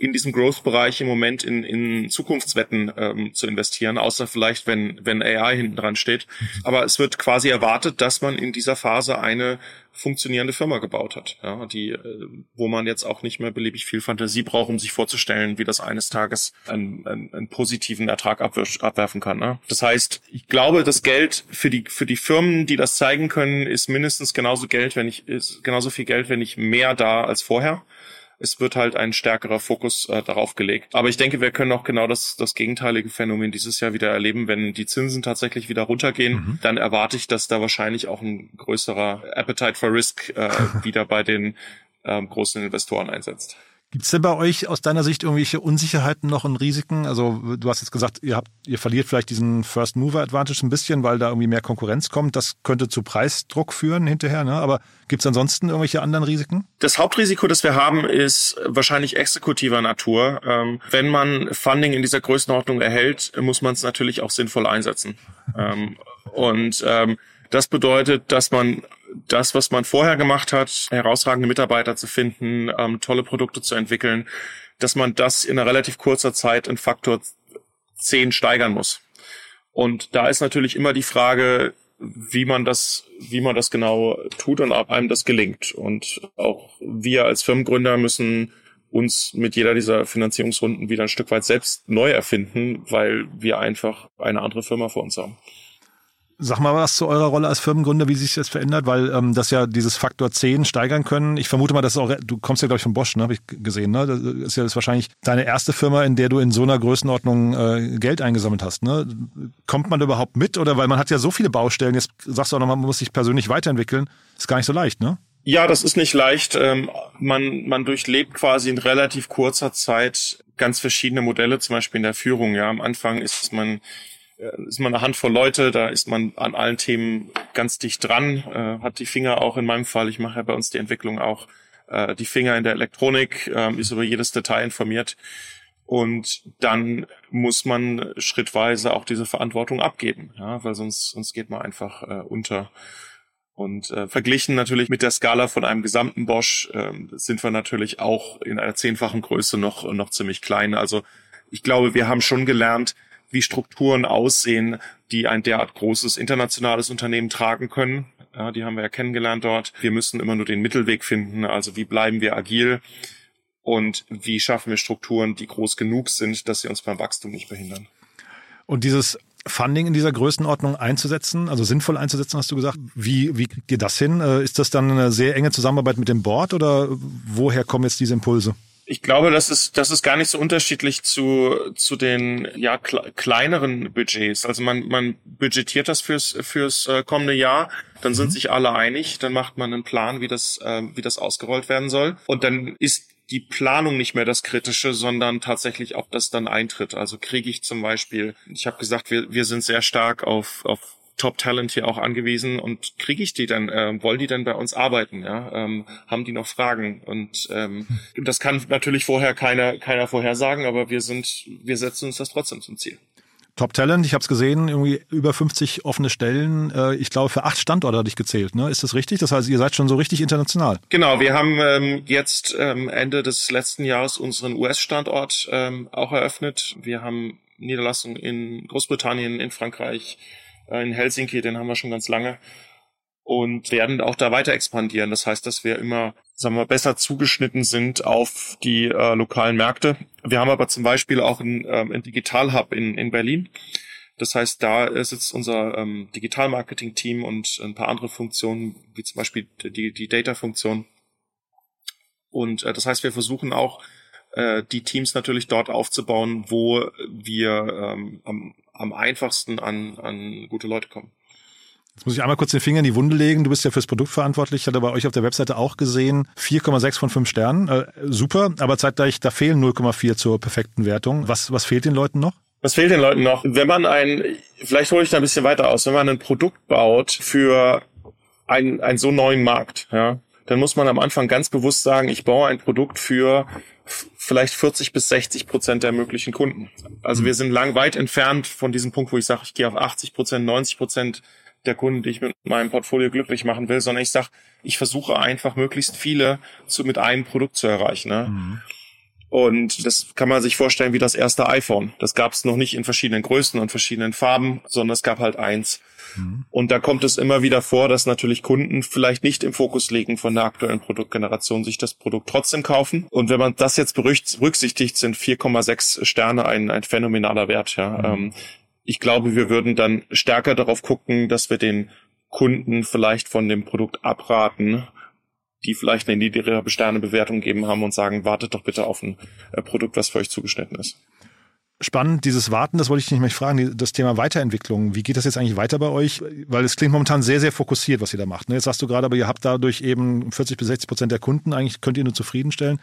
[0.04, 5.24] in diesem Growth-Bereich im Moment in, in Zukunftswetten ähm, zu investieren, außer vielleicht, wenn, wenn
[5.24, 6.28] AI hinten dran steht.
[6.64, 9.60] Aber es wird quasi erwartet, dass man in dieser Phase eine
[9.94, 14.02] funktionierende Firma gebaut hat, ja, die, äh, wo man jetzt auch nicht mehr beliebig viel
[14.02, 19.22] Fantasie braucht, um sich vorzustellen, wie das eines Tages einen, einen, einen positiven Ertrag abwerfen
[19.22, 19.38] kann.
[19.38, 19.60] Ne?
[19.70, 23.68] Das heißt, ich glaube, das Geld für die für die Firmen, die das zeigen können,
[23.68, 27.44] ist mindestens genauso Geld, wenn ich ist genauso viel Geld, wenn nicht mehr da als
[27.44, 27.84] vorher
[28.44, 30.94] es wird halt ein stärkerer Fokus äh, darauf gelegt.
[30.94, 34.50] Aber ich denke, wir können auch genau das, das gegenteilige Phänomen dieses Jahr wieder erleben.
[34.50, 36.60] Wenn die Zinsen tatsächlich wieder runtergehen, mhm.
[36.62, 40.50] dann erwarte ich, dass da wahrscheinlich auch ein größerer Appetite for Risk äh,
[40.84, 41.56] wieder bei den
[42.04, 43.56] ähm, großen Investoren einsetzt.
[43.94, 47.06] Gibt es denn bei euch aus deiner Sicht irgendwelche Unsicherheiten noch und Risiken?
[47.06, 50.70] Also du hast jetzt gesagt, ihr habt, ihr verliert vielleicht diesen First Mover Advantage ein
[50.70, 52.36] bisschen, weil da irgendwie mehr Konkurrenz kommt.
[52.36, 54.46] Das könnte zu Preisdruck führen hinterher.
[54.46, 54.54] Ne?
[54.54, 54.80] Aber
[55.10, 56.66] gibt es ansonsten irgendwelche anderen Risiken?
[56.80, 60.42] Das Hauptrisiko, das wir haben, ist wahrscheinlich exekutiver Natur.
[60.44, 65.20] Ähm, wenn man Funding in dieser Größenordnung erhält, muss man es natürlich auch sinnvoll einsetzen.
[65.56, 65.98] ähm,
[66.32, 67.18] und ähm,
[67.52, 68.82] das bedeutet, dass man
[69.28, 74.28] das, was man vorher gemacht hat, herausragende Mitarbeiter zu finden, ähm, tolle Produkte zu entwickeln,
[74.80, 77.22] dass man das in einer relativ kurzer Zeit in Faktor
[77.98, 79.02] 10 steigern muss.
[79.72, 84.60] Und da ist natürlich immer die Frage, wie man das, wie man das genau tut
[84.60, 85.74] und ob einem das gelingt.
[85.74, 88.54] Und auch wir als Firmengründer müssen
[88.92, 94.10] uns mit jeder dieser Finanzierungsrunden wieder ein Stück weit selbst neu erfinden, weil wir einfach
[94.20, 95.38] eine andere Firma vor uns haben.
[96.40, 99.52] Sag mal was zu eurer Rolle als Firmengründer, wie sich das verändert, weil ähm, das
[99.52, 101.38] ja dieses Faktor 10 steigern können.
[101.38, 103.40] Ich vermute mal, dass auch, du kommst ja, glaube ich, von Bosch, ne, habe ich
[103.46, 103.92] gesehen.
[103.92, 104.06] Ne?
[104.06, 107.54] Das ist ja das wahrscheinlich deine erste Firma, in der du in so einer Größenordnung
[107.54, 108.84] äh, Geld eingesammelt hast.
[108.84, 109.08] Ne?
[109.68, 110.58] Kommt man da überhaupt mit?
[110.58, 113.00] Oder weil man hat ja so viele Baustellen, jetzt sagst du auch noch, man muss
[113.00, 114.10] sich persönlich weiterentwickeln.
[114.38, 115.18] Ist gar nicht so leicht, ne?
[115.46, 116.56] Ja, das ist nicht leicht.
[116.56, 122.04] Ähm, man, man durchlebt quasi in relativ kurzer Zeit ganz verschiedene Modelle, zum Beispiel in
[122.04, 122.56] der Führung.
[122.56, 123.80] Ja, am Anfang ist man äh,
[124.38, 128.84] ist man eine Handvoll Leute, da ist man an allen Themen ganz dicht dran, äh,
[128.84, 131.48] hat die Finger auch in meinem Fall, ich mache ja bei uns die Entwicklung auch,
[131.88, 135.16] äh, die Finger in der Elektronik, äh, ist über jedes Detail informiert.
[135.86, 141.62] Und dann muss man schrittweise auch diese Verantwortung abgeben, ja, weil sonst, sonst geht man
[141.62, 142.72] einfach äh, unter.
[143.56, 148.00] Und äh, verglichen natürlich mit der Skala von einem gesamten Bosch äh, sind wir natürlich
[148.00, 150.74] auch in einer zehnfachen Größe noch, noch ziemlich klein.
[150.74, 151.04] Also
[151.52, 152.96] ich glaube, wir haben schon gelernt,
[153.34, 154.80] wie Strukturen aussehen,
[155.12, 158.06] die ein derart großes internationales Unternehmen tragen können.
[158.36, 159.74] Ja, die haben wir ja kennengelernt dort.
[159.82, 161.46] Wir müssen immer nur den Mittelweg finden.
[161.46, 162.82] Also wie bleiben wir agil
[163.62, 167.50] und wie schaffen wir Strukturen, die groß genug sind, dass sie uns beim Wachstum nicht
[167.50, 167.88] behindern.
[168.66, 172.78] Und dieses Funding in dieser Größenordnung einzusetzen, also sinnvoll einzusetzen, hast du gesagt.
[172.96, 174.22] Wie, wie kriegt ihr das hin?
[174.22, 176.88] Äh, ist das dann eine sehr enge Zusammenarbeit mit dem Board oder
[177.26, 178.56] woher kommen jetzt diese Impulse?
[178.86, 183.94] Ich glaube, das ist, das ist gar nicht so unterschiedlich zu, zu den ja, kleineren
[183.94, 184.46] Budgets.
[184.46, 187.70] Also man, man budgetiert das fürs, fürs äh, kommende Jahr,
[188.02, 188.32] dann sind mhm.
[188.32, 191.90] sich alle einig, dann macht man einen Plan, wie das, äh, wie das ausgerollt werden
[191.90, 192.18] soll.
[192.28, 196.94] Und dann ist die Planung nicht mehr das Kritische, sondern tatsächlich, ob das dann eintritt.
[196.94, 200.98] Also kriege ich zum Beispiel, ich habe gesagt, wir, wir sind sehr stark auf, auf
[201.18, 204.74] Top-Talent hier auch angewiesen und kriege ich die dann, äh, wollen die dann bei uns
[204.74, 205.52] arbeiten, ja?
[205.54, 207.02] Ähm, haben die noch Fragen?
[207.06, 212.18] Und ähm, das kann natürlich vorher keiner, keiner vorhersagen, aber wir sind, wir setzen uns
[212.18, 212.98] das trotzdem zum Ziel.
[213.56, 216.72] Top Talent, ich habe es gesehen, irgendwie über 50 offene Stellen.
[216.72, 218.56] Äh, ich glaube, für acht Standorte hatte ich gezählt.
[218.56, 218.70] Ne?
[218.70, 219.20] Ist das richtig?
[219.20, 220.80] Das heißt, ihr seid schon so richtig international.
[220.90, 226.76] Genau, wir haben ähm, jetzt ähm, Ende des letzten Jahres unseren US-Standort ähm, auch eröffnet.
[226.82, 230.18] Wir haben Niederlassungen in Großbritannien, in Frankreich,
[230.68, 232.38] in Helsinki, den haben wir schon ganz lange
[233.24, 235.10] und werden auch da weiter expandieren.
[235.10, 239.96] Das heißt, dass wir immer, sagen wir, besser zugeschnitten sind auf die äh, lokalen Märkte.
[240.24, 243.50] Wir haben aber zum Beispiel auch ein, ähm, ein Digital Hub in, in Berlin.
[244.18, 249.48] Das heißt, da sitzt unser ähm, Digital-Marketing-Team und ein paar andere Funktionen, wie zum Beispiel
[249.64, 250.86] die, die Data-Funktion.
[252.30, 253.82] Und äh, das heißt, wir versuchen auch,
[254.34, 260.68] äh, die Teams natürlich dort aufzubauen, wo wir ähm, am, am einfachsten an, an gute
[260.68, 261.12] Leute kommen.
[261.96, 263.44] Jetzt muss ich einmal kurz den Finger in die Wunde legen.
[263.44, 264.62] Du bist ja fürs Produkt verantwortlich.
[264.62, 267.68] Ich hatte bei euch auf der Webseite auch gesehen, 4,6 von 5 Sternen.
[267.68, 271.28] Äh, super, aber zeitgleich, da fehlen 0,4 zur perfekten Wertung.
[271.28, 272.34] Was, was fehlt den Leuten noch?
[272.62, 273.44] Was fehlt den Leuten noch?
[273.46, 274.24] Wenn man ein,
[274.64, 277.84] vielleicht hole ich da ein bisschen weiter aus, wenn man ein Produkt baut für
[278.48, 282.24] einen, einen so neuen Markt, ja, dann muss man am Anfang ganz bewusst sagen, ich
[282.24, 283.46] baue ein Produkt für
[283.86, 286.70] vielleicht 40 bis 60 Prozent der möglichen Kunden.
[287.02, 287.26] Also mhm.
[287.26, 290.14] wir sind lang weit entfernt von diesem Punkt, wo ich sage, ich gehe auf 80
[290.14, 291.22] Prozent, 90 Prozent
[291.66, 294.28] der Kunden, die ich mit meinem Portfolio glücklich machen will, sondern ich sage,
[294.64, 298.10] ich versuche einfach möglichst viele zu, mit einem Produkt zu erreichen.
[298.10, 298.28] Ne?
[298.30, 298.62] Mhm.
[299.34, 301.92] Und das kann man sich vorstellen wie das erste iPhone.
[301.98, 305.38] Das gab es noch nicht in verschiedenen Größen und verschiedenen Farben, sondern es gab halt
[305.38, 305.82] eins.
[306.16, 306.46] Mhm.
[306.52, 310.18] Und da kommt es immer wieder vor, dass natürlich Kunden vielleicht nicht im Fokus legen
[310.18, 313.08] von der aktuellen Produktgeneration, sich das Produkt trotzdem kaufen.
[313.10, 317.76] Und wenn man das jetzt berücksichtigt, sind 4,6 Sterne ein, ein phänomenaler Wert.
[317.76, 317.90] Ja.
[317.90, 318.06] Mhm.
[318.06, 318.34] Ähm,
[318.84, 321.90] ich glaube, wir würden dann stärker darauf gucken, dass wir den
[322.30, 324.88] Kunden vielleicht von dem Produkt abraten,
[325.66, 329.18] die vielleicht eine niedrigere Sternebewertung geben haben und sagen, wartet doch bitte auf ein
[329.52, 330.98] äh, Produkt, was für euch zugeschnitten ist.
[331.82, 334.96] Spannend, dieses Warten, das wollte ich nicht mehr fragen, das Thema Weiterentwicklung.
[334.96, 336.22] Wie geht das jetzt eigentlich weiter bei euch?
[336.48, 338.48] Weil es klingt momentan sehr, sehr fokussiert, was ihr da macht.
[338.48, 338.56] Ne?
[338.56, 341.52] Jetzt sagst du gerade, aber ihr habt dadurch eben 40 bis 60 Prozent der Kunden,
[341.52, 342.80] eigentlich könnt ihr nur zufriedenstellen.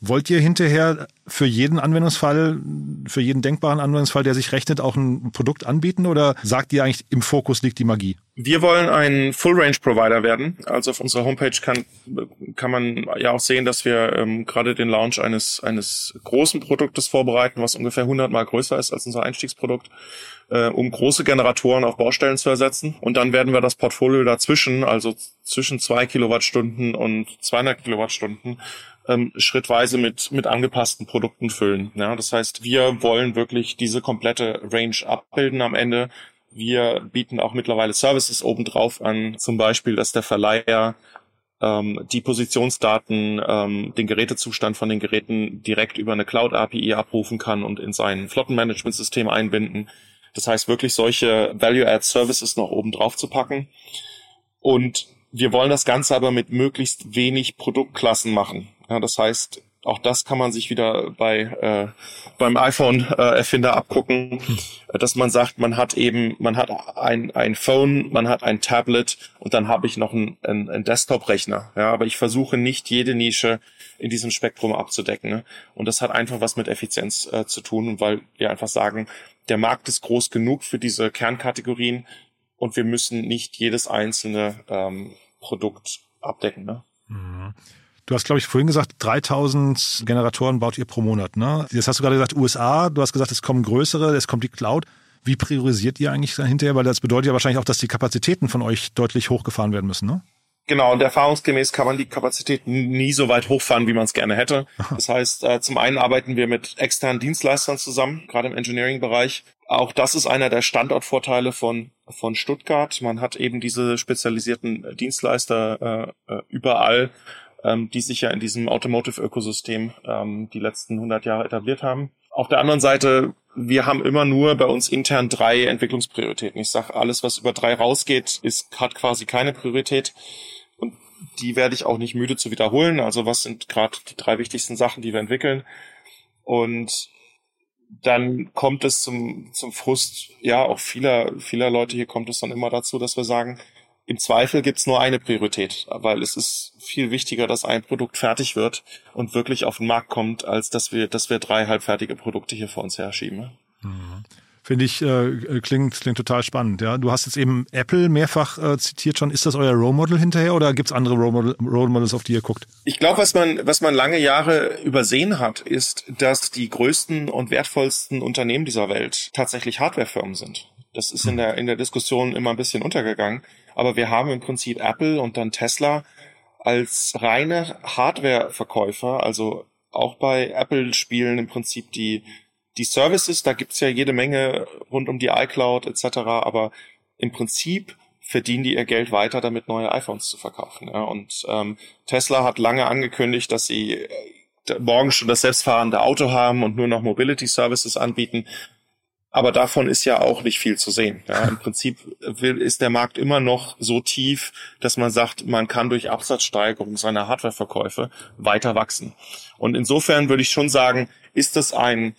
[0.00, 2.58] Wollt ihr hinterher für jeden Anwendungsfall,
[3.06, 7.04] für jeden denkbaren Anwendungsfall, der sich rechnet, auch ein Produkt anbieten oder sagt ihr eigentlich,
[7.10, 8.16] im Fokus liegt die Magie?
[8.34, 10.56] Wir wollen ein Full-Range-Provider werden.
[10.64, 11.84] Also auf unserer Homepage kann,
[12.56, 17.06] kann man ja auch sehen, dass wir ähm, gerade den Launch eines, eines großen Produktes
[17.06, 19.90] vorbereiten, was ungefähr 100 mal größer ist als unser Einstiegsprodukt,
[20.48, 22.94] äh, um große Generatoren auf Baustellen zu ersetzen.
[23.02, 28.58] Und dann werden wir das Portfolio dazwischen, also zwischen zwei Kilowattstunden und 200 Kilowattstunden,
[29.08, 31.92] ähm, schrittweise mit, mit angepassten Produkten füllen.
[31.94, 36.08] Ja, das heißt, wir wollen wirklich diese komplette Range abbilden am Ende.
[36.50, 40.96] Wir bieten auch mittlerweile Services obendrauf an, zum Beispiel, dass der Verleiher
[41.60, 47.62] ähm, die Positionsdaten, ähm, den Gerätezustand von den Geräten direkt über eine Cloud-API abrufen kann
[47.62, 49.88] und in sein Flottenmanagementsystem einbinden.
[50.34, 53.68] Das heißt, wirklich solche Value-Add-Services noch oben drauf zu packen.
[54.60, 58.68] Und wir wollen das Ganze aber mit möglichst wenig Produktklassen machen.
[58.90, 61.88] Ja, das heißt, auch das kann man sich wieder bei äh,
[62.36, 64.40] beim iPhone-Erfinder äh, abgucken,
[64.92, 69.16] dass man sagt, man hat eben, man hat ein, ein Phone, man hat ein Tablet
[69.38, 71.72] und dann habe ich noch einen, einen, einen Desktop-Rechner.
[71.76, 73.60] Ja, aber ich versuche nicht jede Nische
[73.98, 75.30] in diesem Spektrum abzudecken.
[75.30, 75.44] Ne?
[75.74, 79.06] Und das hat einfach was mit Effizienz äh, zu tun, weil wir einfach sagen,
[79.48, 82.06] der Markt ist groß genug für diese Kernkategorien
[82.56, 86.64] und wir müssen nicht jedes einzelne ähm, Produkt abdecken.
[86.64, 86.84] Ne?
[87.08, 87.54] Mhm.
[88.06, 91.36] Du hast, glaube ich, vorhin gesagt, 3000 Generatoren baut ihr pro Monat.
[91.36, 91.66] Ne?
[91.70, 94.48] Jetzt hast du gerade gesagt USA, du hast gesagt, es kommen größere, es kommt die
[94.48, 94.84] Cloud.
[95.22, 96.74] Wie priorisiert ihr eigentlich hinterher?
[96.74, 100.06] Weil das bedeutet ja wahrscheinlich auch, dass die Kapazitäten von euch deutlich hochgefahren werden müssen,
[100.06, 100.22] ne?
[100.70, 104.36] Genau, und erfahrungsgemäß kann man die Kapazität nie so weit hochfahren, wie man es gerne
[104.36, 104.66] hätte.
[104.90, 109.42] Das heißt, äh, zum einen arbeiten wir mit externen Dienstleistern zusammen, gerade im Engineering-Bereich.
[109.66, 113.02] Auch das ist einer der Standortvorteile von, von Stuttgart.
[113.02, 117.10] Man hat eben diese spezialisierten Dienstleister äh, äh überall,
[117.64, 122.10] ähm, die sich ja in diesem Automotive-Ökosystem ähm, die letzten 100 Jahre etabliert haben.
[122.30, 126.60] Auf der anderen Seite, wir haben immer nur bei uns intern drei Entwicklungsprioritäten.
[126.60, 130.14] Ich sage, alles, was über drei rausgeht, ist, hat quasi keine Priorität
[131.40, 133.00] die werde ich auch nicht müde zu wiederholen.
[133.00, 135.64] Also was sind gerade die drei wichtigsten Sachen, die wir entwickeln?
[136.44, 137.10] Und
[138.02, 142.52] dann kommt es zum, zum Frust, ja, auch vieler, vieler Leute hier kommt es dann
[142.52, 143.58] immer dazu, dass wir sagen,
[144.06, 148.56] im Zweifel gibt's nur eine Priorität, weil es ist viel wichtiger, dass ein Produkt fertig
[148.56, 148.82] wird
[149.14, 152.68] und wirklich auf den Markt kommt, als dass wir, dass wir drei halbfertige Produkte hier
[152.68, 153.52] vor uns herschieben.
[153.82, 154.24] Mhm.
[154.62, 156.82] Finde ich, äh, klingt, klingt total spannend.
[156.82, 159.30] Ja, Du hast jetzt eben Apple mehrfach äh, zitiert schon.
[159.30, 162.34] Ist das euer Role Model hinterher oder gibt's andere Role, Model, Role Models, auf die
[162.34, 162.66] ihr guckt?
[162.84, 167.50] Ich glaube, was man, was man lange Jahre übersehen hat, ist, dass die größten und
[167.50, 170.68] wertvollsten Unternehmen dieser Welt tatsächlich Hardwarefirmen sind.
[170.92, 173.42] Das ist in der, in der Diskussion immer ein bisschen untergegangen.
[173.74, 176.04] Aber wir haben im Prinzip Apple und dann Tesla
[176.58, 182.22] als reine Hardware-Verkäufer, also auch bei Apple spielen im Prinzip die
[182.76, 186.70] die Services, da gibt's ja jede Menge rund um die iCloud etc., aber
[187.18, 190.88] im Prinzip verdienen die ihr Geld weiter, damit neue iPhones zu verkaufen.
[190.88, 191.02] Ja.
[191.02, 196.62] Und ähm, Tesla hat lange angekündigt, dass sie äh, morgen schon das selbstfahrende Auto haben
[196.62, 198.46] und nur noch Mobility Services anbieten.
[199.32, 201.22] Aber davon ist ja auch nicht viel zu sehen.
[201.28, 205.88] Ja, Im Prinzip ist der Markt immer noch so tief, dass man sagt, man kann
[205.88, 209.14] durch Absatzsteigerung seiner Hardwareverkäufe weiter wachsen.
[209.56, 212.16] Und insofern würde ich schon sagen, ist das ein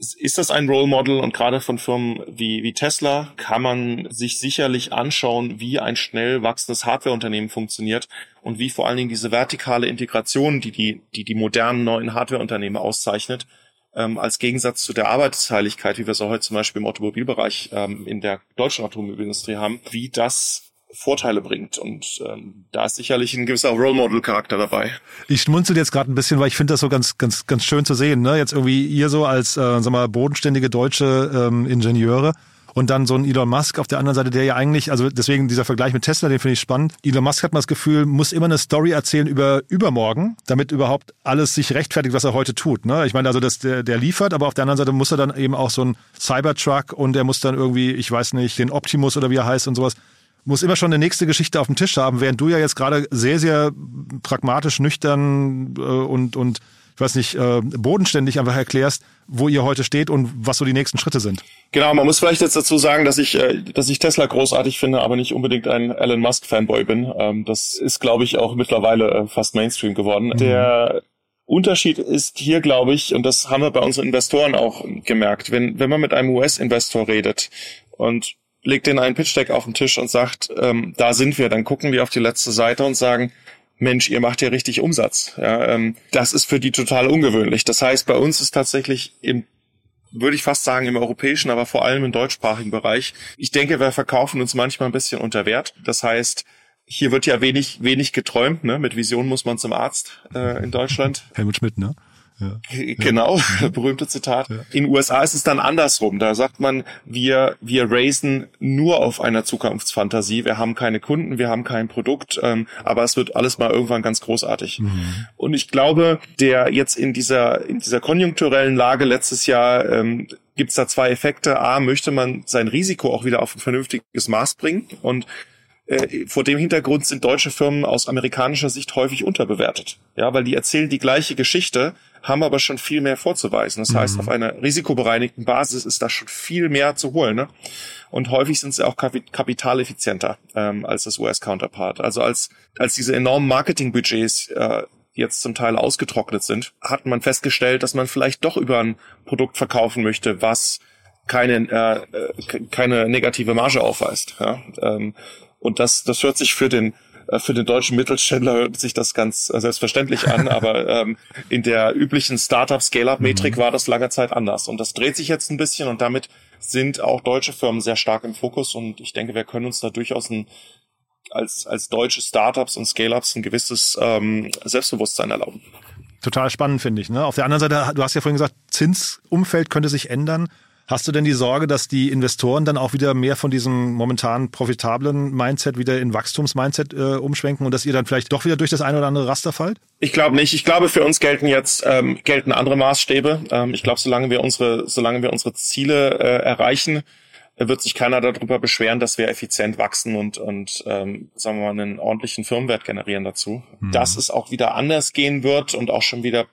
[0.00, 4.38] ist das ein Role Model und gerade von Firmen wie, wie Tesla kann man sich
[4.38, 8.08] sicherlich anschauen, wie ein schnell wachsendes Hardwareunternehmen funktioniert
[8.40, 12.80] und wie vor allen Dingen diese vertikale Integration, die die, die, die modernen neuen Hardwareunternehmen
[12.80, 13.48] auszeichnet,
[13.94, 17.70] ähm, als Gegensatz zu der Arbeitsteiligkeit, wie wir es auch heute zum Beispiel im Automobilbereich
[17.72, 21.78] ähm, in der deutschen Automobilindustrie haben, wie das Vorteile bringt.
[21.78, 24.90] Und ähm, da ist sicherlich ein gewisser Role Model Charakter dabei.
[25.28, 27.84] Ich schmunzel jetzt gerade ein bisschen, weil ich finde das so ganz, ganz, ganz schön
[27.84, 28.22] zu sehen.
[28.22, 28.38] Ne?
[28.38, 32.32] Jetzt irgendwie ihr so als, äh, sag mal, bodenständige deutsche ähm, Ingenieure
[32.78, 35.48] und dann so ein Elon Musk auf der anderen Seite, der ja eigentlich, also deswegen
[35.48, 36.94] dieser Vergleich mit Tesla, den finde ich spannend.
[37.02, 41.12] Elon Musk hat man das Gefühl, muss immer eine Story erzählen über übermorgen, damit überhaupt
[41.24, 42.86] alles sich rechtfertigt, was er heute tut.
[42.86, 43.04] Ne?
[43.06, 45.36] Ich meine, also dass der, der liefert, aber auf der anderen Seite muss er dann
[45.36, 49.16] eben auch so ein Cybertruck und er muss dann irgendwie, ich weiß nicht, den Optimus
[49.16, 49.94] oder wie er heißt und sowas
[50.44, 53.06] muss immer schon eine nächste Geschichte auf dem Tisch haben, während du ja jetzt gerade
[53.10, 53.72] sehr, sehr
[54.22, 56.60] pragmatisch, nüchtern äh, und, und
[56.98, 60.72] ich weiß nicht, äh, bodenständig einfach erklärst, wo ihr heute steht und was so die
[60.72, 61.44] nächsten Schritte sind.
[61.70, 65.00] Genau, man muss vielleicht jetzt dazu sagen, dass ich, äh, dass ich Tesla großartig finde,
[65.00, 67.08] aber nicht unbedingt ein Elon Musk Fanboy bin.
[67.16, 70.30] Ähm, das ist, glaube ich, auch mittlerweile äh, fast Mainstream geworden.
[70.30, 70.38] Mhm.
[70.38, 71.02] Der
[71.44, 75.78] Unterschied ist hier, glaube ich, und das haben wir bei unseren Investoren auch gemerkt, wenn,
[75.78, 77.48] wenn man mit einem US-Investor redet
[77.92, 78.34] und
[78.64, 81.62] legt den einen Pitch Deck auf den Tisch und sagt, ähm, da sind wir, dann
[81.62, 83.30] gucken die auf die letzte Seite und sagen,
[83.78, 85.34] Mensch, ihr macht ja richtig Umsatz.
[85.36, 87.64] Ja, ähm, das ist für die total ungewöhnlich.
[87.64, 89.44] Das heißt, bei uns ist tatsächlich im
[90.10, 93.12] würde ich fast sagen, im europäischen, aber vor allem im deutschsprachigen Bereich.
[93.36, 95.74] Ich denke, wir verkaufen uns manchmal ein bisschen unter Wert.
[95.84, 96.44] Das heißt,
[96.86, 98.78] hier wird ja wenig, wenig geträumt, ne?
[98.78, 101.24] Mit Vision muss man zum Arzt äh, in Deutschland.
[101.34, 101.94] Helmut Schmidt, ne?
[102.40, 102.60] Ja.
[102.70, 103.68] Genau, ja.
[103.72, 104.48] berühmte Zitat.
[104.48, 104.56] Ja.
[104.70, 106.18] In USA ist es dann andersrum.
[106.18, 110.44] Da sagt man, wir, wir raisen nur auf einer Zukunftsfantasie.
[110.44, 114.02] Wir haben keine Kunden, wir haben kein Produkt, ähm, aber es wird alles mal irgendwann
[114.02, 114.80] ganz großartig.
[114.80, 115.26] Mhm.
[115.36, 120.70] Und ich glaube, der jetzt in dieser, in dieser konjunkturellen Lage letztes Jahr, ähm, gibt
[120.70, 121.60] es da zwei Effekte.
[121.60, 125.26] A, möchte man sein Risiko auch wieder auf ein vernünftiges Maß bringen und
[125.88, 129.98] äh, vor dem Hintergrund sind deutsche Firmen aus amerikanischer Sicht häufig unterbewertet.
[130.16, 133.80] Ja, weil die erzählen die gleiche Geschichte, haben aber schon viel mehr vorzuweisen.
[133.80, 133.98] Das mhm.
[133.98, 137.36] heißt, auf einer risikobereinigten Basis ist da schon viel mehr zu holen.
[137.36, 137.48] Ne?
[138.10, 142.00] Und häufig sind sie auch kapitaleffizienter ähm, als das US-Counterpart.
[142.00, 144.82] Also als, als diese enormen Marketingbudgets äh,
[145.14, 149.56] jetzt zum Teil ausgetrocknet sind, hat man festgestellt, dass man vielleicht doch über ein Produkt
[149.56, 150.80] verkaufen möchte, was
[151.26, 154.36] keine, äh, äh keine negative Marge aufweist.
[154.38, 154.62] Ja?
[154.82, 155.14] Ähm,
[155.58, 156.94] und das, das hört sich für den
[157.28, 161.16] äh, für den deutschen Mittelständler hört sich das ganz äh, selbstverständlich an, aber ähm,
[161.48, 163.60] in der üblichen Startup-Scale-Up-Metrik mhm.
[163.60, 164.68] war das lange Zeit anders.
[164.68, 168.24] Und das dreht sich jetzt ein bisschen und damit sind auch deutsche Firmen sehr stark
[168.24, 170.48] im Fokus und ich denke, wir können uns da durchaus ein,
[171.30, 175.62] als, als deutsche Startups und Scale-Ups ein gewisses ähm, Selbstbewusstsein erlauben.
[176.22, 177.10] Total spannend, finde ich.
[177.10, 177.24] Ne?
[177.24, 180.48] Auf der anderen Seite, du hast ja vorhin gesagt, Zinsumfeld könnte sich ändern.
[180.88, 184.50] Hast du denn die Sorge, dass die Investoren dann auch wieder mehr von diesem momentan
[184.50, 188.70] profitablen Mindset wieder in Wachstumsmindset äh, umschwenken und dass ihr dann vielleicht doch wieder durch
[188.70, 189.78] das eine oder andere Raster fallt?
[190.00, 190.54] Ich glaube nicht.
[190.54, 193.42] Ich glaube, für uns gelten jetzt ähm, gelten andere Maßstäbe.
[193.50, 197.02] Ähm, ich glaube, solange wir unsere solange wir unsere Ziele äh, erreichen,
[197.58, 201.82] wird sich keiner darüber beschweren, dass wir effizient wachsen und und ähm, sagen wir mal
[201.82, 203.62] einen ordentlichen Firmenwert generieren dazu.
[203.80, 203.92] Mhm.
[203.92, 206.46] Dass es auch wieder anders gehen wird und auch schon wieder